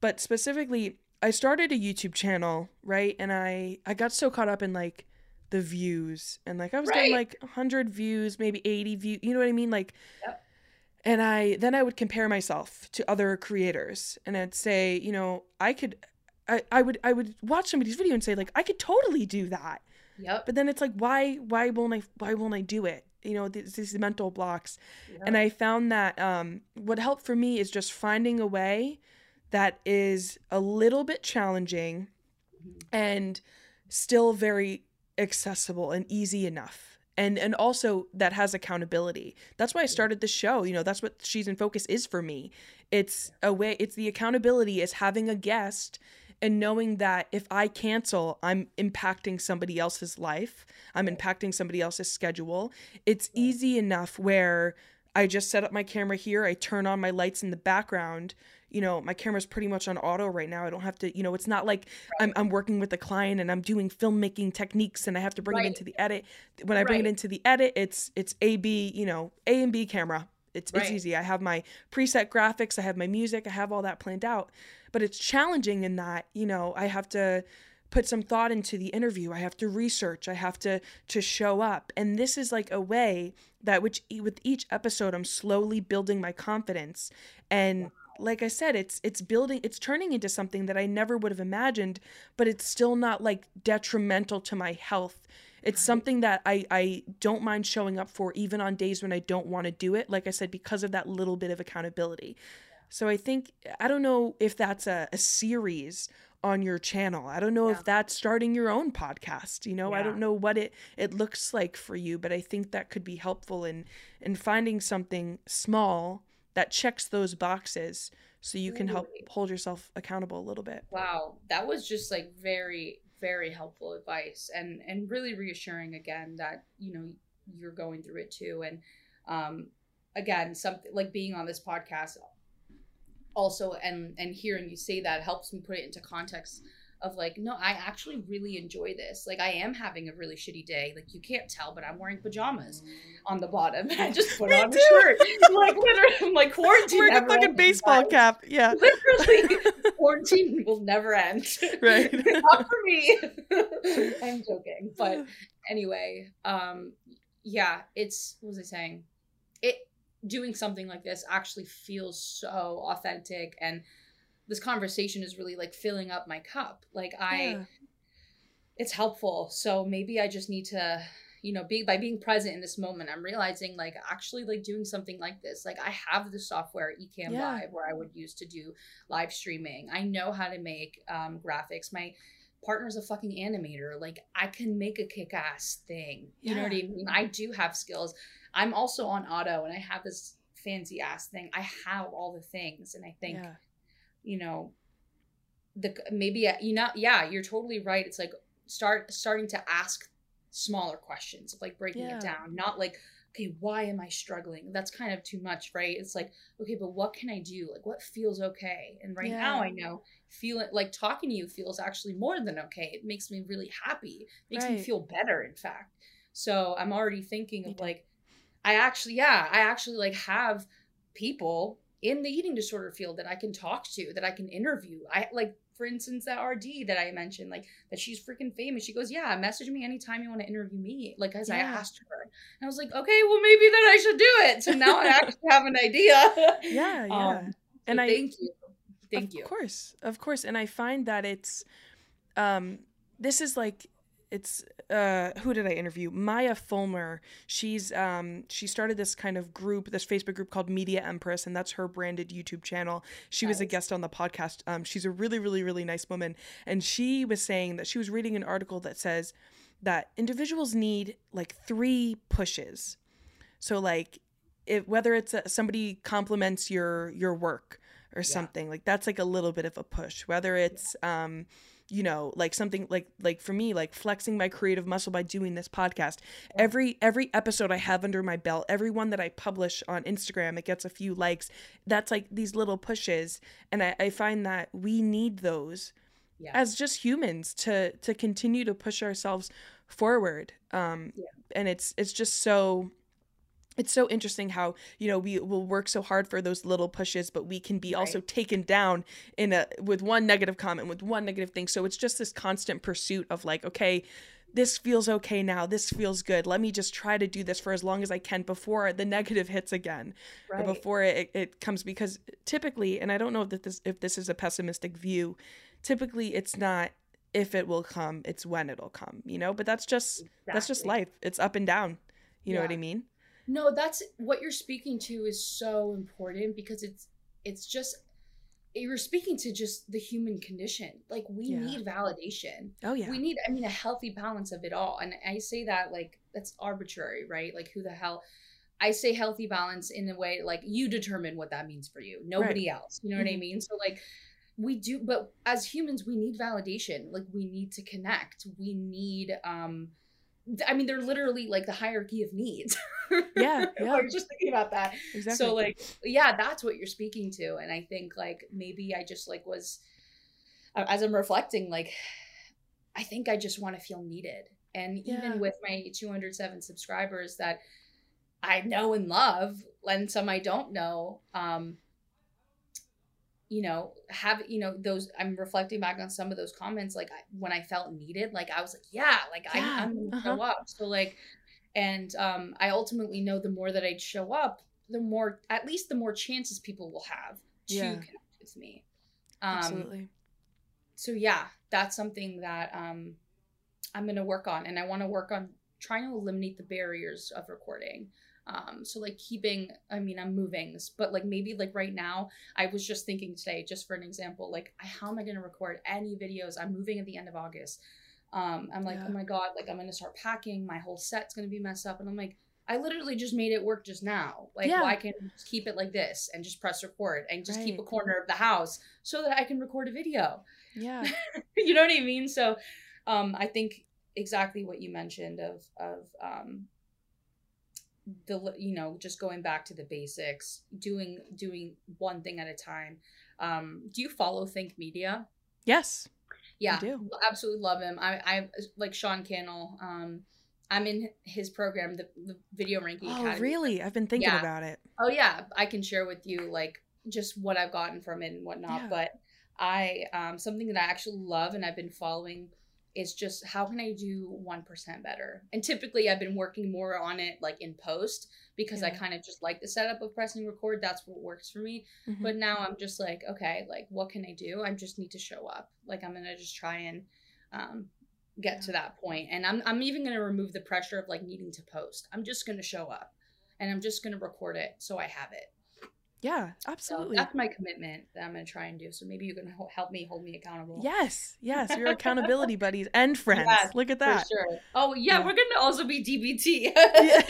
[0.00, 3.16] But specifically, I started a YouTube channel, right?
[3.18, 5.06] And I I got so caught up in like
[5.50, 7.18] the views and like I was getting Right.
[7.32, 9.70] like 100 views, maybe 80 views, you know what I mean?
[9.70, 9.92] Like
[10.26, 10.42] Yep.
[11.04, 15.44] and I then I would compare myself to other creators and I'd say, you know,
[15.60, 15.96] I could
[16.48, 19.48] I, I would I would watch somebody's video and say like I could totally do
[19.48, 19.82] that.
[20.18, 20.46] Yep.
[20.46, 23.06] But then it's like why why won't I why won't I do it?
[23.24, 24.78] You know, these, these mental blocks.
[25.26, 29.00] And I found that um, what helped for me is just finding a way
[29.50, 32.08] that is a little bit challenging
[32.64, 32.82] Mhm.
[32.92, 33.40] and
[33.88, 34.84] still very
[35.18, 36.98] accessible and easy enough.
[37.16, 39.36] And and also that has accountability.
[39.56, 40.64] That's why I started the show.
[40.64, 42.50] You know, that's what She's in Focus is for me.
[42.90, 45.98] It's a way it's the accountability is having a guest
[46.40, 50.66] and knowing that if I cancel, I'm impacting somebody else's life.
[50.94, 52.72] I'm impacting somebody else's schedule.
[53.06, 54.74] It's easy enough where
[55.14, 58.34] I just set up my camera here, I turn on my lights in the background.
[58.68, 60.66] You know, my camera's pretty much on auto right now.
[60.66, 61.86] I don't have to, you know, it's not like
[62.18, 65.42] I'm, I'm working with a client and I'm doing filmmaking techniques and I have to
[65.42, 66.24] bring it into the edit.
[66.64, 69.72] When I bring it into the edit, it's it's A B, you know, A and
[69.72, 70.28] B camera.
[70.54, 70.82] It's Right.
[70.82, 71.16] it's easy.
[71.16, 74.50] I have my preset graphics, I have my music, I have all that planned out.
[74.92, 77.44] But it's challenging in that, you know, I have to
[77.90, 79.32] put some thought into the interview.
[79.32, 80.28] I have to research.
[80.28, 81.92] I have to to show up.
[81.96, 86.32] And this is like a way that which with each episode I'm slowly building my
[86.32, 87.10] confidence.
[87.50, 91.32] And like I said, it's it's building it's turning into something that I never would
[91.32, 92.00] have imagined,
[92.36, 95.26] but it's still not like detrimental to my health.
[95.64, 99.18] It's something that I I don't mind showing up for even on days when I
[99.18, 102.36] don't want to do it, like I said because of that little bit of accountability.
[102.90, 103.50] So I think
[103.80, 106.08] I don't know if that's a, a series
[106.44, 107.26] on your channel.
[107.26, 107.76] I don't know Yeah.
[107.78, 109.64] if that's starting your own podcast.
[109.64, 112.70] You know, I don't know what it it looks like for you, but I think
[112.72, 113.86] that could be helpful in
[114.20, 118.10] in finding something small that checks those boxes
[118.40, 120.84] so you can help hold yourself accountable a little bit.
[120.90, 126.64] Wow, that was just like very very helpful advice and and really reassuring again that
[126.78, 127.08] you know
[127.58, 128.64] you're going through it too.
[128.66, 128.80] And
[129.28, 129.68] um
[130.16, 132.18] again something like being on this podcast
[133.34, 136.62] also and and hearing you say that helps me put it into context
[137.04, 139.26] of like no I actually really enjoy this.
[139.26, 140.92] Like I am having a really shitty day.
[140.96, 142.82] Like you can't tell but I'm wearing pajamas
[143.26, 143.88] on the bottom.
[143.98, 145.18] I just put on a shirt.
[145.52, 148.42] Like literally I'm like quarantine Wearing a fucking baseball cap.
[148.48, 148.72] Yeah.
[148.80, 149.58] literally
[149.98, 151.46] quarantine will never end.
[151.82, 152.12] Right.
[152.12, 153.20] not for me.
[154.22, 154.92] I'm joking.
[154.96, 155.26] But
[155.70, 156.92] anyway um
[157.42, 159.04] yeah it's what was i saying?
[159.62, 159.76] It
[160.26, 163.82] doing something like this actually feels so authentic and
[164.48, 166.84] this conversation is really like filling up my cup.
[166.92, 167.64] Like i Yeah.
[168.76, 169.48] it's helpful.
[169.50, 171.02] So maybe i just need to
[171.42, 174.82] you know be by being present in this moment i'm realizing like actually like doing
[174.82, 177.52] something like this like i have the software Ecamm Yeah.
[177.52, 178.72] live where i would use to do
[179.10, 179.90] live streaming.
[179.92, 181.92] I know how to make um, graphics.
[181.92, 182.14] My
[182.64, 184.00] partner's a fucking animator.
[184.00, 186.28] Like i can make a kick-ass thing.
[186.40, 187.04] You know what i mean?
[187.08, 188.14] I do have skills.
[188.54, 191.50] I'm also on auto and i have this fancy ass thing.
[191.52, 193.52] I have all the things and i think yeah.
[194.24, 194.72] You know
[195.76, 198.06] the maybe uh, you know yeah you're totally right.
[198.06, 198.32] It's like
[198.66, 200.08] start starting to ask
[200.50, 202.14] smaller questions of like breaking Yeah.
[202.16, 202.96] it down not like
[203.34, 204.72] okay why am i struggling?
[204.72, 205.96] That's kind of too much right?
[205.98, 207.68] It's like okay but what can i do?
[207.72, 208.98] Like what feels okay?
[209.02, 212.90] And right now i know feeling like talking to you feels actually more than okay.
[212.94, 214.28] It makes me really happy.
[214.50, 215.92] Makes me feel better in fact.
[216.32, 218.06] So i'm already thinking of like
[218.64, 220.66] i actually yeah i actually like have
[221.14, 225.00] people in the eating disorder field that I can talk to, that I can interview.
[225.10, 228.84] I like, for instance, that RD that I mentioned, like that she's freaking famous.
[228.84, 231.16] She goes, Yeah, message me anytime you want to interview me.
[231.18, 232.22] Like, as I asked her.
[232.22, 232.30] And
[232.62, 234.62] I was like, Okay, well, maybe then I should do it.
[234.62, 236.32] So now I actually have an idea.
[236.62, 237.28] Yeah, yeah.
[237.38, 237.54] Um,
[237.86, 238.50] and so I thank you.
[239.10, 239.42] Thank of you.
[239.42, 241.64] Of course of course and i find that it's
[242.36, 242.80] um
[243.20, 243.86] this is like
[244.36, 246.10] it's uh who did i interview?
[246.10, 247.20] Maya fulmer.
[247.46, 251.54] She's um she started this kind of group this facebook group called media empress and
[251.56, 253.04] that's her branded youtube channel.
[253.30, 254.58] She was a guest on the podcast.
[254.66, 256.34] Um she's a really really really nice woman.
[256.66, 259.32] And she was saying that she was reading an article that says
[259.82, 262.96] that individuals need like three pushes.
[263.60, 264.18] So like
[264.66, 267.80] if whether it's a, somebody compliments your your work
[268.16, 268.34] or Yeah.
[268.38, 270.26] something like that's like a little bit of a push.
[270.26, 271.46] Whether it's um
[271.90, 275.54] you know like something like like for me like flexing my creative muscle by doing
[275.54, 276.18] this podcast.
[276.56, 280.58] Every every episode i have under my belt every one that i publish on instagram
[280.58, 281.50] it gets a few likes.
[281.86, 283.40] That's like these little pushes.
[283.70, 285.92] And i, I find that we need those
[286.38, 286.52] Yeah.
[286.54, 289.50] as just humans to to continue to push ourselves
[289.86, 290.52] forward.
[290.72, 291.24] Um Yeah.
[291.54, 292.90] and it's it's just so
[293.76, 297.30] it's so interesting how you know we will work so hard for those little pushes
[297.30, 299.04] but we can be also taken down
[299.36, 301.68] in a with one negative comment with one negative thing.
[301.68, 304.02] So it's just this constant pursuit of like okay
[304.52, 305.66] this feels okay now.
[305.66, 306.46] This feels good.
[306.46, 309.04] Let me just try to do this for as long as i can before the
[309.04, 310.14] negative hits again
[310.52, 314.16] or before it, it comes because typically and i don't know if this if this
[314.16, 315.36] is a pessimistic view
[315.82, 316.92] typically it's not
[317.32, 319.52] if it will come it's when it'll come you know?
[319.52, 321.08] But that's just that's just life.
[321.20, 321.98] It's up and down.
[322.44, 323.04] You know what i mean
[323.46, 327.08] No, that's what you're speaking to is so important because it's
[327.44, 327.96] it's just
[328.74, 330.90] you're speaking to just the human condition.
[331.08, 331.60] Like we Yeah.
[331.60, 332.70] need validation.
[332.82, 334.98] oh yeah We need I mean a healthy balance of it all.
[335.00, 337.54] And I say that like that's arbitrary, right?
[337.54, 338.22] Like who the hell
[338.80, 342.20] I say healthy balance in a way like you determine what that means for you.
[342.24, 343.00] Nobody else.
[343.02, 343.38] You know what I Mhm.
[343.40, 343.60] mean?
[343.60, 344.00] So like
[344.56, 347.12] we do but as humans we need validation.
[347.12, 348.46] Like we need to connect.
[348.58, 349.88] We need um
[350.66, 352.76] I mean, they're literally like the hierarchy of needs.
[353.34, 353.96] Yeah, yeah.
[353.96, 354.94] I was just thinking about that.
[355.12, 357.56] exactly So, like, yeah, that's what you're speaking to.
[357.56, 359.80] And I think, like, maybe I just, like, was,
[360.76, 361.92] uh, as I'm reflecting, like,
[362.96, 364.44] I think I just want to feel needed.
[364.74, 365.18] And Yeah.
[365.18, 367.60] even with my 207 subscribers that
[368.42, 371.20] I know and love, and some I don't know.
[371.34, 371.78] Um,
[373.48, 375.10] you know, have you know those?
[375.18, 376.96] I'm reflecting back on some of those comments.
[376.96, 379.94] Like I, when I felt needed, like I was like, yeah, like Yeah, I, I'm
[379.94, 380.20] gonna uh-huh.
[380.22, 380.62] show up.
[380.66, 381.16] So like,
[381.74, 385.88] and um, I ultimately know the more that I show up, the more, at least
[385.88, 387.38] the more chances people will have
[387.68, 387.92] to Yeah.
[387.96, 388.84] connect with me.
[389.42, 390.10] Um, Absolutely.
[390.96, 393.14] so yeah, that's something that um,
[393.94, 397.32] I'm gonna work on, and I want to work on trying to eliminate the barriers
[397.36, 398.08] of recording.
[398.46, 402.66] Um, so like keeping, I mean, I'm moving, but like maybe like right now, I
[402.66, 406.14] was just thinking today, just for an example, like how am I gonna record any
[406.16, 406.56] videos?
[406.60, 407.80] I'm moving at the end of August.
[408.32, 409.06] Um, I'm like, Yeah.
[409.08, 410.66] oh my god, like I'm gonna start packing.
[410.66, 412.36] My whole set's gonna be messed up, and I'm like.
[412.66, 414.48] I literally just made it work just now.
[414.56, 414.80] Like, Yeah.
[414.80, 415.14] why can't
[415.44, 418.32] keep it like this and just press record and just keep a corner of the
[418.32, 420.40] house so that I can record a video?
[420.74, 421.04] Yeah.
[421.58, 422.26] you know what I mean?
[422.26, 422.56] So
[423.06, 423.84] um I think
[424.16, 426.66] exactly what you mentioned of of um
[428.26, 432.54] the you know just going back to the basics doing doing one thing at a
[432.54, 432.98] time
[433.40, 435.26] um do you follow think media
[435.64, 436.06] Yes.
[436.58, 437.08] yeah I do.
[437.30, 440.20] absolutely love him i i like sean cannell um
[440.70, 443.82] i'm in his program the, the video ranking Oh, academy really?
[443.82, 444.38] I've been thinking Yeah.
[444.40, 444.78] about it.
[445.00, 448.44] Oh yeah, I can share with you like just what I've gotten from it and
[448.44, 448.82] whatnot.
[448.82, 448.88] Yeah.
[448.88, 449.10] But
[449.58, 452.48] I um something that I actually love and I've been following
[452.94, 455.42] is just how can I do one percent better?
[455.52, 459.22] And typically I've been working more on it like in post because I kind of
[459.24, 460.80] just like the setup of pressing record.
[460.80, 461.84] That's what works for me.
[462.08, 462.22] Mhm.
[462.22, 464.62] But now I'm just like, okay, like what can I do?
[464.64, 465.72] I just need to show up.
[465.86, 467.04] Like I'm gonna just try and
[467.52, 467.88] um
[468.40, 469.28] get to that point.
[469.30, 472.08] And I'm I'm even gonna remove the pressure of like needing to post.
[472.12, 473.12] I'm just gonna show up
[473.60, 475.52] and I'm just gonna record it so I have it.
[476.24, 477.16] Yeah, So absolutely.
[477.16, 478.90] that's my commitment that I'm gonna try and do.
[478.90, 479.46] So maybe you can
[479.76, 480.80] help me hold me accountable.
[480.82, 483.46] Yes, yes, you're accountability buddies and friends.
[483.46, 484.26] Yes, Look at for that.
[484.26, 484.58] sure.
[484.74, 485.26] Oh yeah, Yeah.
[485.26, 486.72] we're gonna also be DBT.
[486.74, 487.22] Yeah.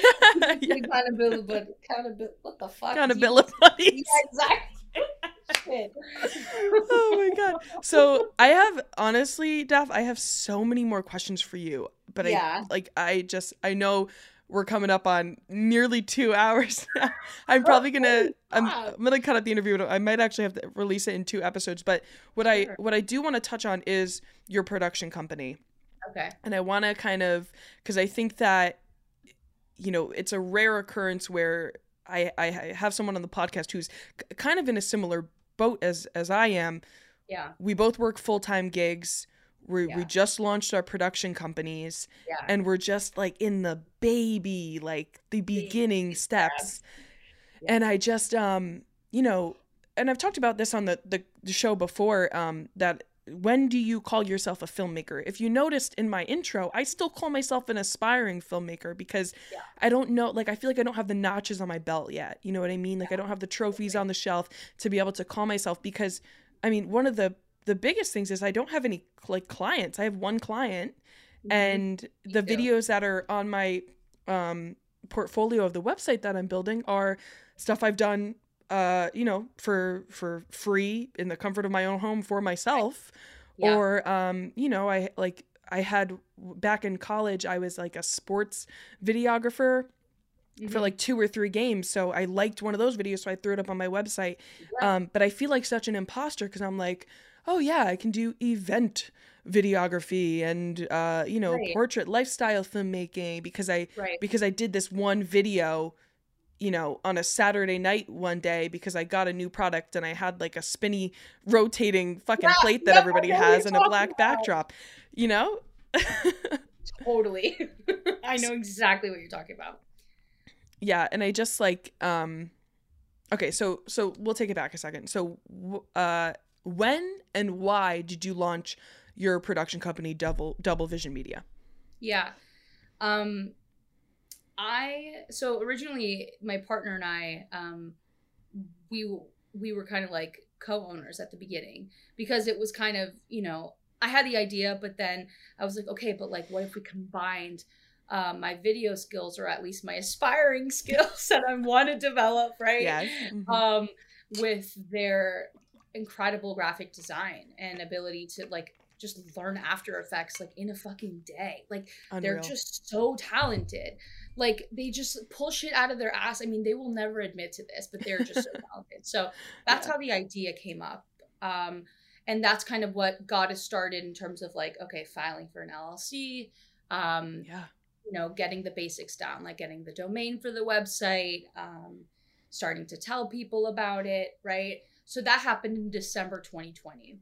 [0.60, 0.74] yeah.
[0.76, 2.34] Accountability, but accountability.
[2.42, 2.92] What the fuck?
[2.92, 3.60] Accountability DBT?
[3.60, 4.04] buddies.
[4.06, 5.90] Yeah, exactly.
[6.90, 7.56] Oh my god.
[7.82, 11.88] So I have honestly, Daph, I have so many more questions for you.
[12.12, 12.62] But Yeah.
[12.62, 14.08] I like I just I know
[14.48, 17.10] we're coming up on nearly two hours now.
[17.48, 18.66] I'm probably gonna I'm.
[18.66, 19.82] I'm gonna cut out the interview.
[19.84, 21.82] I might actually have to release it in two episodes.
[21.82, 25.56] But what I what I do want to touch on is your production company.
[26.10, 26.28] Okay.
[26.44, 28.80] and I want to kind of because I think that
[29.76, 31.72] you know it's a rare occurrence where
[32.06, 33.88] I I have someone on the podcast who's
[34.36, 36.82] kind of in a similar boat as as I am.
[37.28, 37.52] Yeah.
[37.58, 39.26] We both work full time gigs.
[39.66, 42.36] We we just launched our production companies, Yeah.
[42.48, 46.82] and we're just like in the baby, like the beginning steps.
[47.62, 47.74] Yeah.
[47.74, 49.56] And I just um you know,
[49.96, 53.78] and I've talked about this on the the, the show before um that when do
[53.78, 55.22] you call yourself a filmmaker?
[55.24, 59.60] If you noticed in my intro, I still call myself an aspiring filmmaker because Yeah.
[59.80, 62.12] I don't know, like, I feel like I don't have the notches on my belt
[62.12, 62.38] yet.
[62.42, 62.98] You know what I mean?
[62.98, 65.80] Like, I don't have the trophies on the shelf to be able to call myself
[65.82, 66.20] because,
[66.62, 67.34] I mean, one of the
[67.66, 69.98] the biggest things is I don't have any like clients.
[69.98, 70.94] I have one client,
[71.44, 71.52] Mhm.
[71.52, 73.82] and the videos that are on my
[74.28, 74.76] um
[75.10, 77.18] portfolio of the website that I'm building are
[77.56, 78.34] stuff I've done
[78.70, 83.12] uh you know for for free in the comfort of my own home for myself
[83.58, 83.74] Yeah.
[83.76, 88.02] or um you know I like I had back in college I was like a
[88.02, 88.66] sports
[89.04, 89.84] videographer
[90.56, 90.80] for Mhm.
[90.80, 93.52] like two or three games so I liked one of those videos so I threw
[93.52, 94.36] it up on my website
[94.80, 94.96] Yeah.
[94.96, 97.06] um but I feel like such an imposter cuz I'm like
[97.46, 99.10] oh yeah I can do event
[99.48, 101.72] videography and uh you know Right.
[101.74, 104.18] portrait lifestyle filmmaking because I right.
[104.20, 105.94] because I did this one video,
[106.58, 110.06] you know, on a Saturday night one day because I got a new product and
[110.06, 111.12] I had like a spinny
[111.46, 114.18] rotating fucking Yeah, plate that yeah, everybody has and a black about.
[114.18, 114.72] backdrop,
[115.14, 115.60] you know?
[117.04, 117.56] Totally.
[118.24, 119.80] I know exactly what you're talking about.
[120.80, 122.50] yeah, and I just like um
[123.32, 125.08] Okay, so so we'll take it back a second.
[125.08, 125.38] So
[125.96, 126.32] uh
[126.64, 128.76] when and why did you launch
[129.14, 131.44] your production company Double Double Vision Media?
[132.00, 132.30] Yeah.
[133.00, 133.52] Um
[134.56, 137.94] I so originally my partner and I um
[138.90, 139.18] we
[139.52, 143.42] we were kind of like co-owners at the beginning because it was kind of, you
[143.42, 146.74] know, I had the idea but then I was like, okay, but like what if
[146.74, 147.64] we combined
[148.10, 152.52] um, my video skills or at least my aspiring skills that I want to develop,
[152.60, 152.82] right?
[152.82, 153.04] Yeah.
[153.32, 153.48] mhm.
[153.48, 153.88] um,
[154.40, 155.48] with their
[155.94, 161.22] incredible graphic design and ability to like just learn After Effects like in a fucking
[161.26, 161.64] day.
[161.70, 161.88] Like
[162.20, 163.94] they're just so talented.
[164.36, 166.42] Like they just pull shit out of their ass.
[166.42, 169.04] I mean, they will never admit to this, but they're just so talented.
[169.04, 169.30] So
[169.66, 169.92] that's Yeah.
[169.92, 171.06] how the idea came up.
[171.42, 171.84] Um,
[172.26, 175.60] and that's kind of what got us started in terms of like, okay, filing for
[175.60, 176.50] an LLC,
[176.90, 177.64] um, yeah.
[178.06, 181.44] you know, getting the basics down, like getting the domain for the website.
[181.56, 182.00] Um,
[182.50, 184.76] starting to tell people about it, right?
[185.04, 187.18] So that happened in December 2020.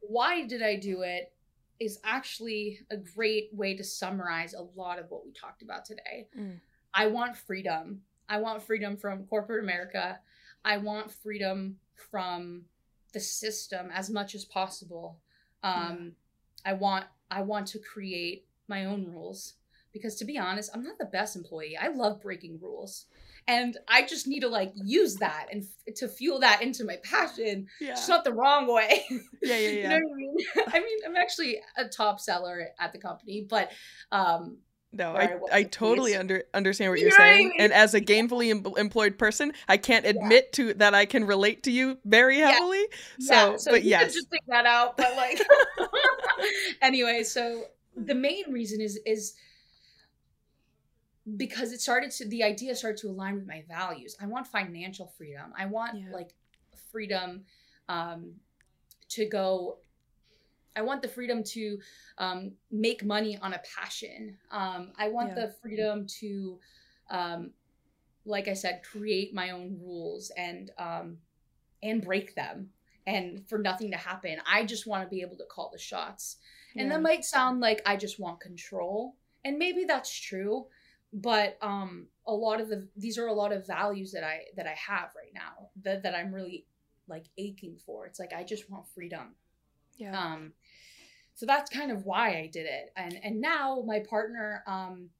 [0.00, 1.32] Why did I do it?
[1.78, 6.28] Is actually a great way to summarize a lot of what we talked about today.
[6.38, 6.60] Mm.
[6.92, 8.02] I want freedom.
[8.28, 10.20] I want freedom from corporate America.
[10.64, 11.76] I want freedom
[12.10, 12.66] from
[13.12, 15.18] the system as much as possible.
[15.62, 16.12] Um,
[16.64, 19.54] I want I want to create my own rules
[19.92, 21.76] because to be honest, I'm not the best employee.
[21.76, 23.06] I love breaking rules.
[23.48, 26.98] And I just need to like use that and f- to fuel that into my
[27.02, 27.66] passion.
[27.80, 27.94] Yeah.
[27.94, 29.04] Just not the wrong way.
[29.42, 29.88] Yeah, yeah, you yeah.
[29.88, 30.36] know what I mean?
[30.74, 33.72] I mean, I'm actually a top seller at the company, but
[34.12, 34.58] um
[34.92, 35.72] No, I, I was I pleased.
[35.72, 39.52] totally under understand what You you're I saying, and as a gainfully em- employed person,
[39.68, 42.84] I can't admit to that I can relate to you very heavily.
[43.18, 44.96] yeah, So, so but you yes, just take that out.
[44.96, 45.40] But like,
[46.82, 47.64] anyway, so
[47.96, 49.34] the main reason is is
[51.36, 54.16] because it started to the idea started to align with my values.
[54.20, 55.52] I want financial freedom.
[55.56, 56.12] I want Yeah.
[56.12, 56.30] like
[56.90, 57.44] freedom
[57.88, 58.34] um,
[59.10, 59.78] to go.
[60.76, 61.78] I want the freedom to
[62.18, 64.38] um, make money on a passion.
[64.50, 65.46] Um, I want Yeah.
[65.46, 66.60] the freedom to,
[67.10, 67.52] um,
[68.24, 71.18] like I said, create my own rules and um,
[71.82, 72.70] and break them
[73.06, 74.38] and for nothing to happen.
[74.46, 76.36] I just want to be able to call the shots.
[76.76, 76.96] And Yeah.
[76.96, 79.16] that might sound like I just want control.
[79.44, 80.66] And maybe that's true,
[81.12, 84.66] but um a lot of the these are a lot of values that I that
[84.66, 86.66] I have right now that that I'm really
[87.08, 88.06] like aching for.
[88.06, 89.34] It's like I just want freedom.
[89.96, 90.52] yeah, Um
[91.34, 92.92] so that's kind of why I did it.
[92.96, 95.10] And and now my partner um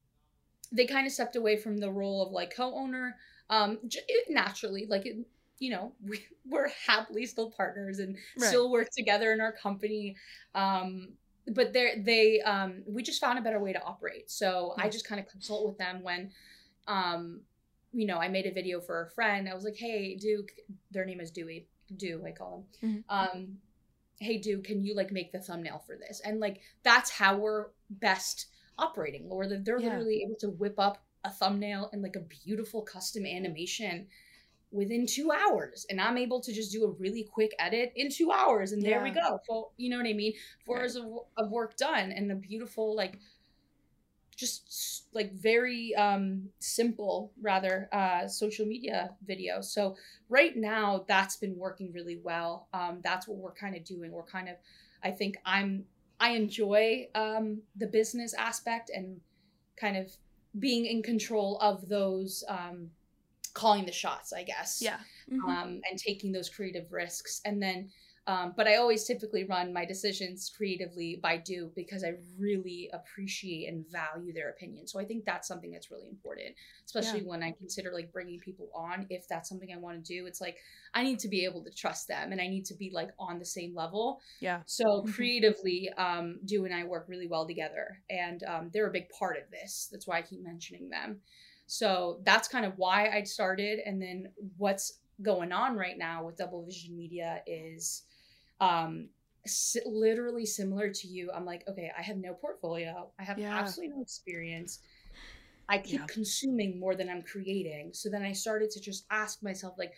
[0.73, 3.17] they kind of stepped away from the role of like co-owner
[3.51, 5.17] um j- it, naturally like it,
[5.59, 8.49] you know we, we're happily still partners and Right.
[8.49, 10.17] still work together in our company
[10.55, 11.09] um
[11.49, 14.31] but they they um we just found a better way to operate.
[14.31, 16.31] So i just kind of consult with them when
[16.87, 17.41] um
[17.93, 19.49] you know i made a video for a friend.
[19.49, 20.51] I was like hey duke
[20.91, 21.67] their name is dewey
[21.97, 22.89] dew i call him.
[22.89, 23.05] Mhm.
[23.09, 23.59] um
[24.21, 26.21] hey dude can you like make the thumbnail for this?
[26.25, 28.47] And like that's how we're best
[28.79, 29.89] operating or that they're Yeah.
[29.89, 34.07] literally able to whip up a thumbnail and like a beautiful custom animation
[34.73, 38.31] within two hours and i'm able to just do a really quick edit in two
[38.31, 39.41] hours and there we go.
[39.77, 40.35] You know what i mean?
[40.65, 40.83] Four Right.
[40.83, 41.05] hours of,
[41.37, 43.19] of work done and a beautiful like
[44.37, 49.61] just like very um simple rather uh social media video.
[49.61, 49.97] So
[50.29, 52.69] right now that's been working really well.
[52.73, 54.13] Um that's what we're kind of doing.
[54.13, 54.57] We're kind of
[55.03, 55.85] i think i'm
[56.21, 59.21] i enjoy um the business aspect and
[59.77, 60.11] kind of
[60.59, 62.91] being in control of those um
[63.55, 65.41] calling the shots i guess yeah, Mhm.
[65.49, 67.41] um, and taking those creative risks.
[67.47, 67.91] And then,
[68.27, 73.67] um, but I always typically run my decisions creatively by do because I really appreciate
[73.69, 74.87] and value their opinion.
[74.87, 78.71] So I think that's something that's really important, especially when I consider like bringing people
[78.75, 79.07] on.
[79.09, 80.59] If that's something I want to do, it's like
[80.95, 83.39] I need to be able to trust them and I need to be like on
[83.39, 84.21] the same level.
[84.41, 85.13] yeah, So Mhm.
[85.15, 89.37] creatively, um, Do and I work really well together, and um, they're a big part
[89.37, 89.89] of this.
[89.91, 91.23] That's why I keep mentioning them.
[91.73, 96.37] So that's kind of why I started, and then what's going on right now with
[96.37, 98.03] Double Vision Media is
[98.61, 99.11] um,
[99.87, 101.31] literally similar to you.
[101.33, 103.57] I'm like, okay, I have no portfolio, I have Yeah.
[103.57, 104.81] absolutely no experience.
[105.69, 106.07] I keep Yeah.
[106.09, 107.93] consuming more than I'm creating.
[107.93, 109.93] So then I started to just ask myself, like,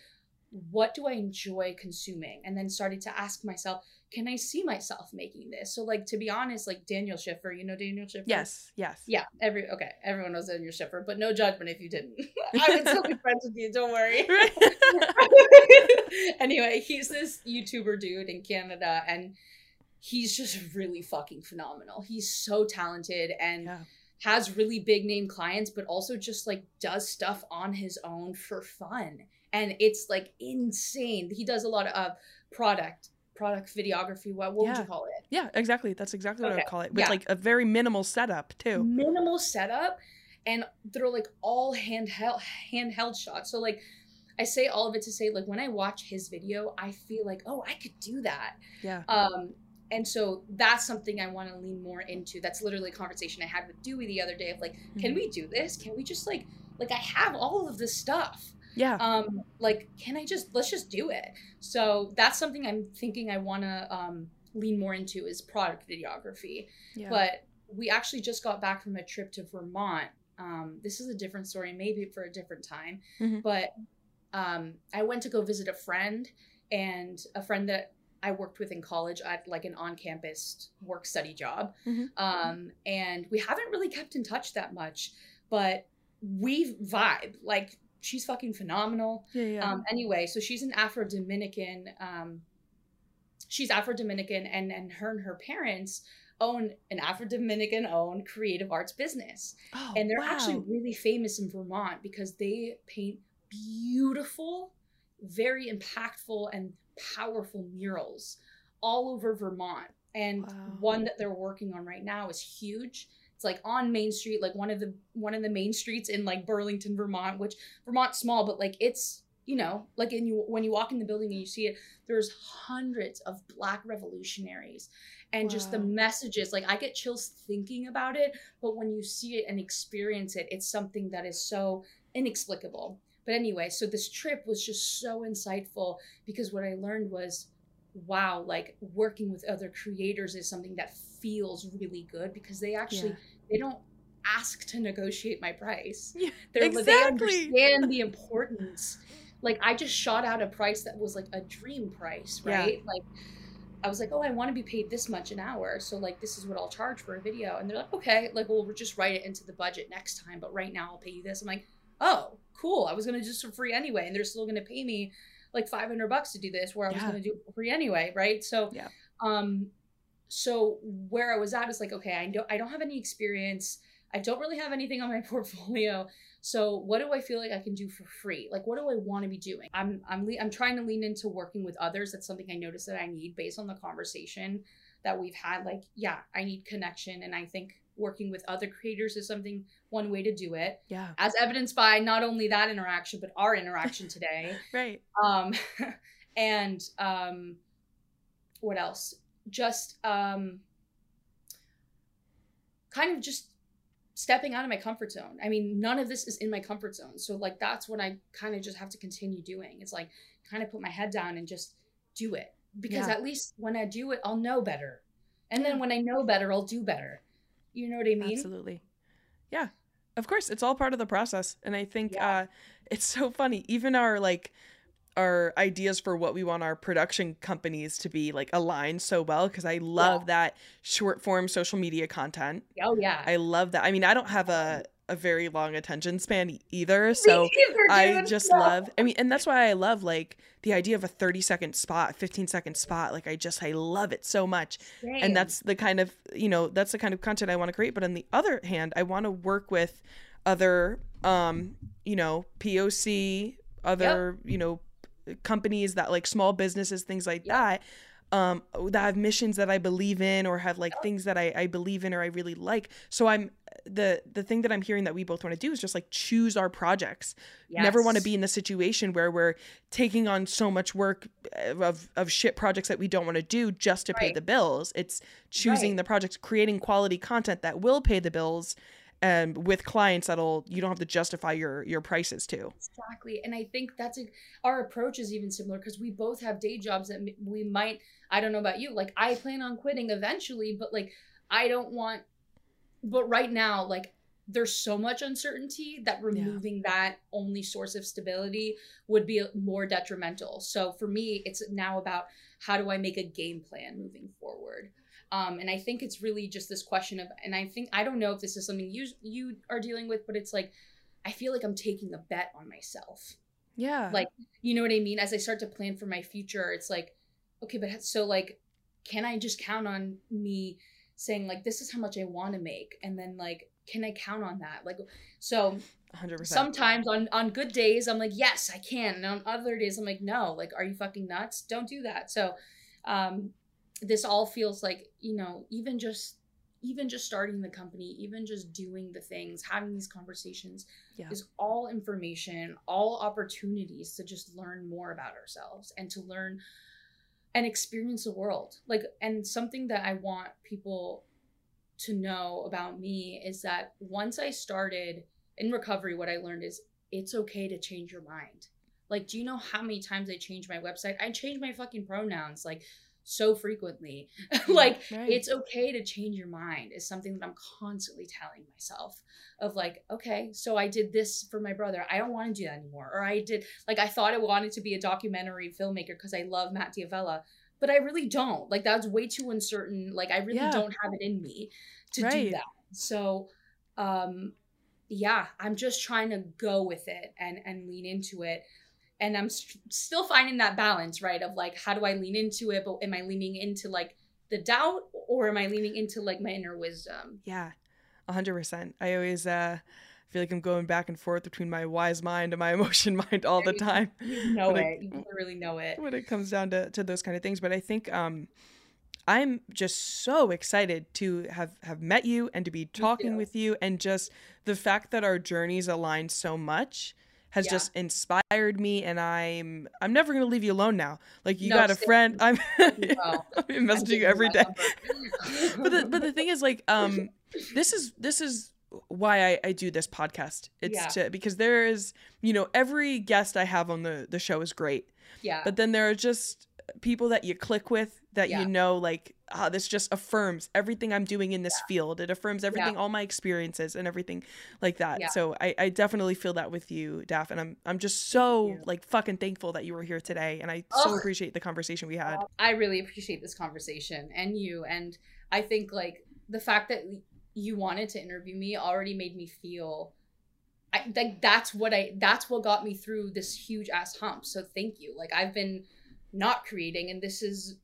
[0.70, 2.42] what do I enjoy consuming?
[2.44, 5.74] And then started to ask myself, can I see myself making this?
[5.74, 8.24] So, like, to be honest, like Daniel Schiffer, you know Daniel Schiffer?
[8.26, 12.20] yes, yes, Yeah, every okay, everyone knows Daniel Schiffer, but no judgment if you didn't.
[12.60, 14.28] I would still be friends with you, don't worry.
[16.40, 19.34] anyway, he's this YouTuber dude in Canada, and
[20.00, 22.02] he's just really fucking phenomenal.
[22.02, 23.78] He's so talented and Yeah.
[24.24, 28.62] has really big name clients, but also just like does stuff on his own for
[28.62, 29.22] fun.
[29.52, 31.30] And it's like insane.
[31.30, 32.10] He does a lot of uh,
[32.52, 34.32] product product videography.
[34.34, 34.80] What, what would Yeah.
[34.80, 35.24] you call it?
[35.30, 35.94] yeah, exactly.
[35.94, 36.92] That's exactly what I would call it.
[36.92, 37.08] With yeah.
[37.08, 38.84] like a very minimal setup too.
[38.84, 39.98] minimal setup
[40.46, 42.40] and they're like all handheld
[42.72, 43.80] handheld shots so like
[44.40, 47.24] i say all of it to say like when i watch his video i feel
[47.24, 49.50] like oh i could do that Yeah, um
[49.92, 53.46] and so that's something i want to lean more into that's literally a conversation i
[53.46, 55.14] had with dewey the other day of like can Mhm.
[55.14, 56.44] we do this can we just like
[56.80, 58.44] like i have all of this stuff
[58.74, 63.30] yeah, um like can i just let's just do it so that's something i'm thinking
[63.30, 67.08] i want to um lean more into is product videography yeah.
[67.08, 67.44] but
[67.76, 70.08] we actually just got back from a trip to Vermont.
[70.38, 73.00] Um, this is a different story, maybe for a different time.
[73.20, 73.42] Mhm.
[73.42, 73.74] But
[74.32, 76.28] um, I went to go visit a friend
[76.70, 77.92] and a friend that
[78.22, 81.74] I worked with in college at like an on-campus work study job.
[81.84, 82.08] Mhm.
[82.16, 85.12] Um, and we haven't really kept in touch that much,
[85.50, 85.86] but
[86.22, 89.24] we vibe like she's fucking phenomenal.
[89.32, 89.72] Yeah, yeah.
[89.72, 91.88] Um, anyway, so she's an Afro Dominican.
[91.98, 92.42] Um,
[93.48, 96.02] she's Afro Dominican, and and her and her parents
[96.40, 100.28] own an Afro Dominican owned creative arts business, oh, and they're wow.
[100.30, 104.72] actually really famous in Vermont because they paint beautiful,
[105.22, 106.72] very impactful and
[107.16, 108.38] powerful murals
[108.82, 109.88] all over Vermont.
[110.14, 110.76] And Wow.
[110.80, 113.08] one that they're working on right now is huge.
[113.42, 116.24] It's like on Main Street, like one of the one of the main streets in
[116.24, 120.62] like Burlington, Vermont, which Vermont's small, but like it's you know like in you when
[120.62, 121.76] you walk in the building and you see it,
[122.06, 122.30] there's
[122.68, 124.90] hundreds of Black revolutionaries,
[125.32, 126.52] and just the messages.
[126.52, 130.46] Like I get chills thinking about it, but when you see it and experience it,
[130.52, 131.82] it's something that is so
[132.14, 133.00] inexplicable.
[133.26, 137.48] But anyway, so this trip was just so insightful because what I learned was
[138.06, 143.10] wow, like working with other creators is something that feels really good because they actually
[143.10, 143.16] Yeah.
[143.52, 143.78] They don't
[144.24, 146.14] ask to negotiate my price.
[146.16, 146.84] Yeah, They're, exactly.
[146.84, 148.96] They understand the importance.
[149.42, 152.62] Like I just shot out a price that was like a dream price, Yeah.
[152.64, 152.78] right?
[152.86, 153.02] Like
[153.84, 156.20] I was like, oh, I want to be paid this much an hour, so like
[156.20, 158.74] this is what I'll charge for a video, and they're like, okay, like well, we'll
[158.74, 161.42] just write it into the budget next time, but right now I'll pay you this.
[161.42, 161.66] I'm like,
[162.00, 162.86] oh, cool.
[162.86, 165.12] I was gonna do this for free anyway, and they're still gonna pay me
[165.52, 167.08] like 500 bucks to do this, where I was Yeah.
[167.08, 168.42] gonna do it for free anyway, right?
[168.44, 168.88] So, Yeah.
[169.20, 169.66] um,
[170.34, 170.78] so
[171.10, 173.80] where I was at is like, okay, I don't, I don't have any experience.
[174.14, 176.06] I don't really have anything on my portfolio.
[176.40, 178.48] So what do I feel like I can do for free?
[178.50, 179.68] Like, what do I want to be doing?
[179.74, 182.12] I'm, I'm, le- I'm trying to lean into working with others.
[182.12, 184.60] That's something I noticed that I need based on the conversation
[185.04, 185.66] that we've had.
[185.66, 190.08] Like, yeah, I need connection, and I think working with other creators is something one
[190.10, 191.08] way to do it, Yeah.
[191.18, 195.02] as evidenced by not only that interaction but our interaction today Right.
[195.22, 195.52] um
[196.38, 197.56] and um
[198.60, 199.16] what else
[199.50, 200.60] just um
[202.90, 203.48] kind of just
[204.14, 206.94] stepping out of my comfort zone i mean none of this is in my comfort
[206.94, 210.10] zone so like that's what i kind of just have to continue doing it's like
[210.50, 211.74] kind of put my head down and just
[212.14, 213.14] do it because Yeah.
[213.14, 215.00] at least when i do it i'll know better
[215.50, 217.22] and then when i know better i'll do better
[217.72, 218.82] you know what i mean Absolutely.
[219.50, 219.68] Yeah.
[220.14, 221.56] Of course, it's all part of the process.
[221.62, 222.28] And I think Yeah.
[222.28, 222.46] uh
[222.90, 223.64] it's so funny.
[223.66, 224.52] Even our like
[225.16, 229.48] our ideas for what we want our production companies to be like aligned so well
[229.48, 232.64] because I love that short form social media content.
[232.82, 233.84] oh yeah I love that.
[233.84, 237.48] I mean, I don't have a a very long attention span either, so
[237.90, 241.08] I just love I mean, and that's why I love like the idea of a
[241.08, 243.12] 30 second spot, 15 second spot.
[243.12, 246.68] Like I just I love it so much and that's the kind of you know
[246.68, 249.02] that's the kind of content i want to create but on the other hand i
[249.02, 250.00] want to work with
[250.46, 253.54] other um you know poc
[253.84, 254.80] other you know
[255.42, 257.54] companies that like small businesses things like Yep.
[257.56, 257.82] that
[258.32, 261.66] um that have missions that i believe in or have like things that I, I
[261.66, 263.50] believe in or i really like so i'm
[263.84, 266.06] the the thing that i'm hearing that we both want to do is just like
[266.10, 267.34] choose our projects
[267.82, 269.54] never want to be in the situation where we're
[269.90, 273.42] taking on so much work uh, of, of shit projects that we don't want to
[273.42, 274.92] do just to pay the bills.
[274.94, 275.20] It's
[275.50, 275.96] choosing Right.
[275.96, 278.76] the projects, creating quality content that will pay the bills
[279.22, 282.72] and with clients that'll you don't have to justify your your prices to.
[282.76, 283.40] Exactly.
[283.44, 284.26] And I think that's a,
[284.64, 288.00] our approach is even similar because we both have day jobs that we might,
[288.30, 291.12] I don't know about you, like I plan on quitting eventually, but like
[291.50, 292.22] I don't want,
[293.04, 294.12] but right now, like
[294.48, 299.86] there's so much uncertainty that removing that only source of stability would be uh, more
[299.86, 300.58] detrimental.
[300.58, 302.24] So for me, it's now about
[302.58, 304.90] how do I make a game plan moving forward.
[305.32, 308.18] Um, and I think it's really just this question of, and I think I don't
[308.18, 310.72] know if this is something you you are dealing with, but it's like
[311.24, 313.36] I feel like I'm taking a bet on myself.
[313.74, 314.10] Yeah.
[314.12, 314.28] Like,
[314.60, 315.18] you know what I mean?
[315.18, 317.14] As I start to plan for my future, it's like,
[317.62, 318.60] okay, but so like,
[319.04, 320.76] can I just count on me
[321.16, 324.12] saying like, this is how much I want to make, and then like, can I
[324.12, 324.82] count on that?
[324.84, 324.98] Like,
[325.38, 325.78] so
[326.14, 326.46] 100%.
[326.46, 330.04] sometimes on on good days I'm like, yes, I can, and on other days I'm
[330.04, 331.62] like, no, like, are you fucking nuts?
[331.62, 332.30] Don't do that.
[332.30, 332.54] So,
[333.06, 333.50] um,
[334.02, 336.36] this all feels like you know, even just
[336.82, 341.28] even just starting the company, even just doing the things, having these conversations Yeah.
[341.30, 346.60] is all information, all opportunities to just learn more about ourselves and to learn
[347.54, 348.76] and experience the world.
[348.88, 351.24] Like, and something that I want people
[351.98, 355.22] to know about me is that once I started
[355.58, 356.80] in recovery, what I learned is
[357.12, 358.66] it's okay to change your mind.
[359.08, 361.14] Like, do you know how many times I changed my website?
[361.20, 362.82] I changed my fucking pronouns like
[363.24, 364.28] so frequently.
[364.68, 365.28] like, Right.
[365.28, 369.20] it's okay to change your mind is something that I'm constantly telling myself
[369.60, 372.04] of like, okay, so I did this for my brother.
[372.10, 373.10] I don't want to do that anymore.
[373.12, 376.42] Or I did like I thought I wanted to be a documentary filmmaker because I
[376.42, 377.42] love Matt D'Avella,
[377.80, 378.70] but I really don't.
[378.70, 380.12] Like that's way too uncertain.
[380.14, 380.70] Like I really Yeah.
[380.70, 381.70] don't have it in me
[382.12, 382.64] to do that.
[382.92, 383.48] So
[383.96, 384.52] um
[385.08, 388.62] yeah, I'm just trying to go with it and and lean into it.
[389.22, 391.40] And I'm st- still finding that balance, right?
[391.40, 392.82] Of like, how do I lean into it?
[392.84, 394.16] But am I leaning into like
[394.50, 397.38] the doubt or am I leaning into like my inner wisdom?
[397.44, 397.70] Yeah,
[398.28, 398.94] 100%.
[399.00, 399.78] I always uh,
[400.28, 403.46] feel like I'm going back and forth between my wise mind and my emotion mind
[403.46, 404.10] all the time.
[404.20, 404.80] You know it.
[404.80, 405.02] it.
[405.04, 406.00] You really know it.
[406.00, 407.60] When it comes down to, to those kind of things.
[407.60, 408.48] But I think um,
[409.28, 413.76] I'm just so excited to have have met you and to be talking with you
[413.80, 414.32] and just
[414.64, 417.14] the fact that our journeys align so much
[417.52, 417.72] has yeah.
[417.72, 421.18] just inspired me and I'm I'm never gonna leave you alone now.
[421.44, 422.36] Like you no, got a friend.
[422.40, 424.64] I'm well, I'm messaging you every day.
[425.76, 427.28] but the but the thing is like um
[427.74, 428.72] this is this is
[429.08, 430.70] why I, I do this podcast.
[430.80, 431.24] It's yeah.
[431.24, 434.72] to because there is, you know, every guest I have on the the show is
[434.72, 435.10] great.
[435.42, 435.60] Yeah.
[435.62, 436.68] But then there are just
[437.00, 438.60] people that you click with that yeah.
[438.60, 441.86] you know like ah, this just affirms everything i'm doing in this yeah.
[441.86, 443.00] field it affirms everything yeah.
[443.00, 444.42] all my experiences and everything
[444.80, 448.30] like that so I, I definitely feel that with you daph and i'm i'm just
[448.30, 451.04] so like fucking thankful that you were here today and i oh.
[451.04, 455.18] so appreciate the conversation we had i really appreciate this conversation and you and
[455.50, 457.04] i think like the fact that
[457.54, 460.12] you wanted to interview me already made me feel
[460.92, 464.44] I, like that's what I that's what got me through this huge ass hump.
[464.44, 465.14] So thank you.
[465.16, 465.84] Like I've been
[466.32, 467.76] not creating and this is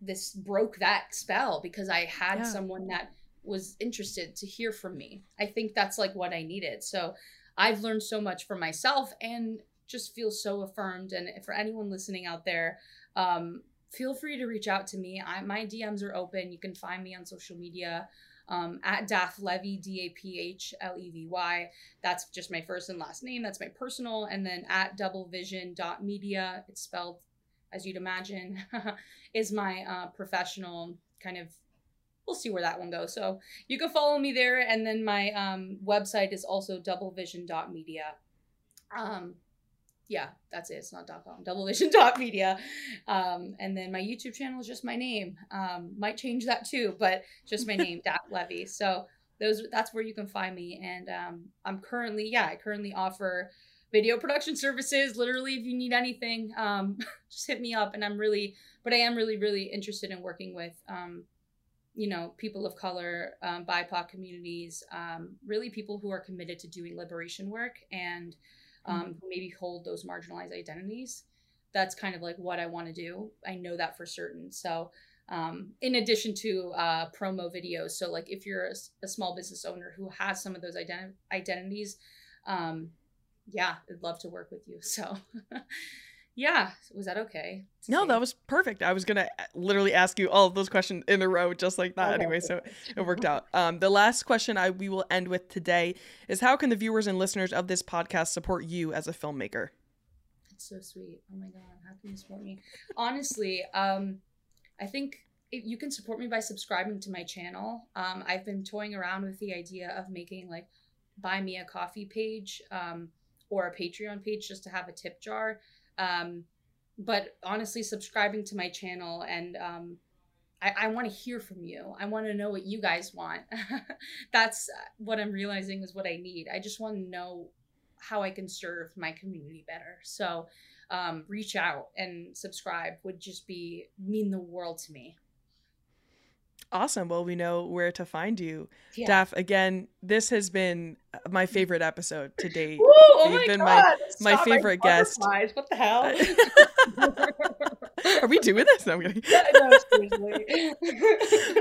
[0.00, 2.42] this broke that spell because i had yeah.
[2.42, 3.12] someone that
[3.44, 7.14] was interested to hear from me i think that's like what i needed so
[7.56, 12.24] i've learned so much for myself and just feel so affirmed and for anyone listening
[12.26, 12.78] out there
[13.14, 13.60] um,
[13.90, 17.02] feel free to reach out to me I, my dms are open you can find
[17.02, 18.08] me on social media
[18.48, 21.70] um, at Daph Levy, D A P H L E V Y.
[22.02, 23.42] That's just my first and last name.
[23.42, 24.24] That's my personal.
[24.24, 26.64] And then at doublevision.media.
[26.68, 27.18] It's spelled
[27.72, 28.58] as you'd imagine,
[29.34, 31.48] is my uh, professional kind of.
[32.26, 33.12] We'll see where that one goes.
[33.12, 38.04] So you can follow me there, and then my um, website is also doublevision.media.
[38.96, 39.34] Um,
[40.12, 40.74] yeah, that's it.
[40.74, 41.42] It's not .com.
[41.42, 42.58] Doublevision.media.
[43.08, 45.36] Um, and then my YouTube channel is just my name.
[45.50, 48.66] Um, might change that too, but just my name, Daph Levy.
[48.66, 49.06] So
[49.40, 50.80] those that's where you can find me.
[50.84, 53.50] And um, I'm currently, yeah, I currently offer
[53.92, 55.16] video production services.
[55.16, 56.98] Literally, if you need anything, um,
[57.30, 57.94] just hit me up.
[57.94, 61.24] And I'm really, but I am really, really interested in working with, um,
[61.94, 66.68] you know, people of color, um, BIPOC communities, um, really people who are committed to
[66.68, 68.34] doing liberation work and
[68.86, 69.10] um, mm-hmm.
[69.12, 71.24] who maybe hold those marginalized identities.
[71.74, 73.30] That's kind of like what I want to do.
[73.46, 74.50] I know that for certain.
[74.50, 74.90] So,
[75.28, 78.74] um, in addition to uh, promo videos, so like if you're a,
[79.04, 81.96] a, small business owner who has some of those ident- identities,
[82.46, 82.88] um,
[83.50, 84.80] yeah, I'd love to work with you.
[84.80, 85.16] So,
[86.34, 87.64] yeah, was that okay?
[87.88, 88.82] No, that was perfect.
[88.82, 91.78] I was gonna uh, literally ask you all of those questions in a row, just
[91.78, 92.14] like that.
[92.14, 92.22] Okay.
[92.22, 92.60] Anyway, so
[92.96, 93.46] it worked out.
[93.52, 95.94] Um, the last question I we will end with today
[96.28, 99.68] is: How can the viewers and listeners of this podcast support you as a filmmaker?
[100.50, 101.22] That's so sweet.
[101.32, 102.60] Oh my god, how can you support me?
[102.96, 104.18] Honestly, um,
[104.80, 105.18] I think
[105.50, 107.86] you can support me by subscribing to my channel.
[107.94, 110.66] Um, I've been toying around with the idea of making like
[111.18, 112.62] buy me a coffee page.
[112.70, 113.08] Um,
[113.52, 115.60] or a Patreon page just to have a tip jar.
[115.98, 116.44] Um,
[116.98, 119.96] but honestly, subscribing to my channel and um,
[120.62, 121.94] I, I want to hear from you.
[122.00, 123.42] I want to know what you guys want.
[124.32, 126.46] That's what I'm realizing is what I need.
[126.52, 127.50] I just want to know
[127.98, 129.98] how I can serve my community better.
[130.02, 130.46] So
[130.90, 135.16] um, reach out and subscribe would just be mean the world to me.
[136.72, 137.08] Awesome.
[137.08, 138.68] Well, we know where to find you.
[138.94, 139.06] Yeah.
[139.06, 140.96] Daph, again, this has been
[141.30, 142.80] my favorite episode to date.
[142.80, 143.84] Ooh, oh You've my been God.
[144.20, 145.20] my, my favorite guest.
[145.20, 146.12] What the hell?
[148.22, 148.86] Are we doing this?
[148.86, 149.22] No, I'm kidding.
[149.54, 149.70] no,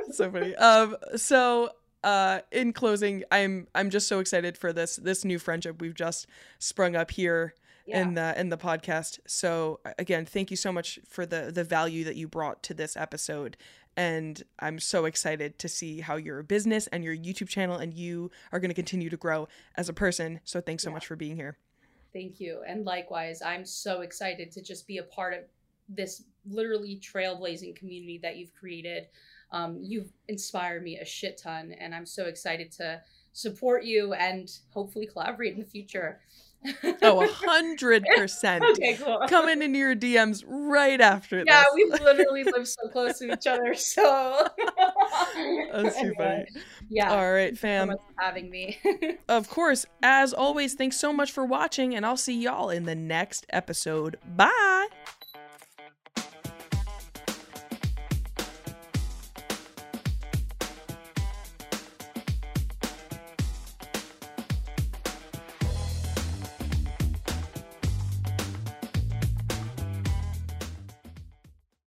[0.11, 0.55] so funny.
[0.55, 1.71] Um, so
[2.03, 6.25] uh in closing, I'm I'm just so excited for this this new friendship we've just
[6.57, 7.53] sprung up here
[7.85, 8.01] yeah.
[8.01, 9.19] in the in the podcast.
[9.27, 12.97] So again, thank you so much for the the value that you brought to this
[12.97, 13.57] episode
[13.97, 18.31] and I'm so excited to see how your business and your YouTube channel and you
[18.51, 20.39] are going to continue to grow as a person.
[20.43, 20.95] So thanks so yeah.
[20.95, 21.57] much for being here.
[22.13, 22.61] Thank you.
[22.67, 25.39] And likewise, I'm so excited to just be a part of
[25.87, 29.07] this literally trailblazing community that you've created.
[29.51, 33.01] Um, you've inspired me a shit ton, and I'm so excited to
[33.33, 36.19] support you and hopefully collaborate in the future
[37.01, 38.63] oh, a hundred percent.
[38.63, 39.19] Okay, cool.
[39.27, 41.89] Coming into your DMs right after yeah, this.
[41.89, 44.47] Yeah, we literally live so close to each other, so
[45.73, 46.45] that's too funny.
[46.89, 47.11] Yeah.
[47.11, 47.89] All right, fam.
[47.89, 48.79] So having me.
[49.29, 52.95] of course, as always, thanks so much for watching, and I'll see y'all in the
[52.95, 54.17] next episode.
[54.35, 54.87] Bye.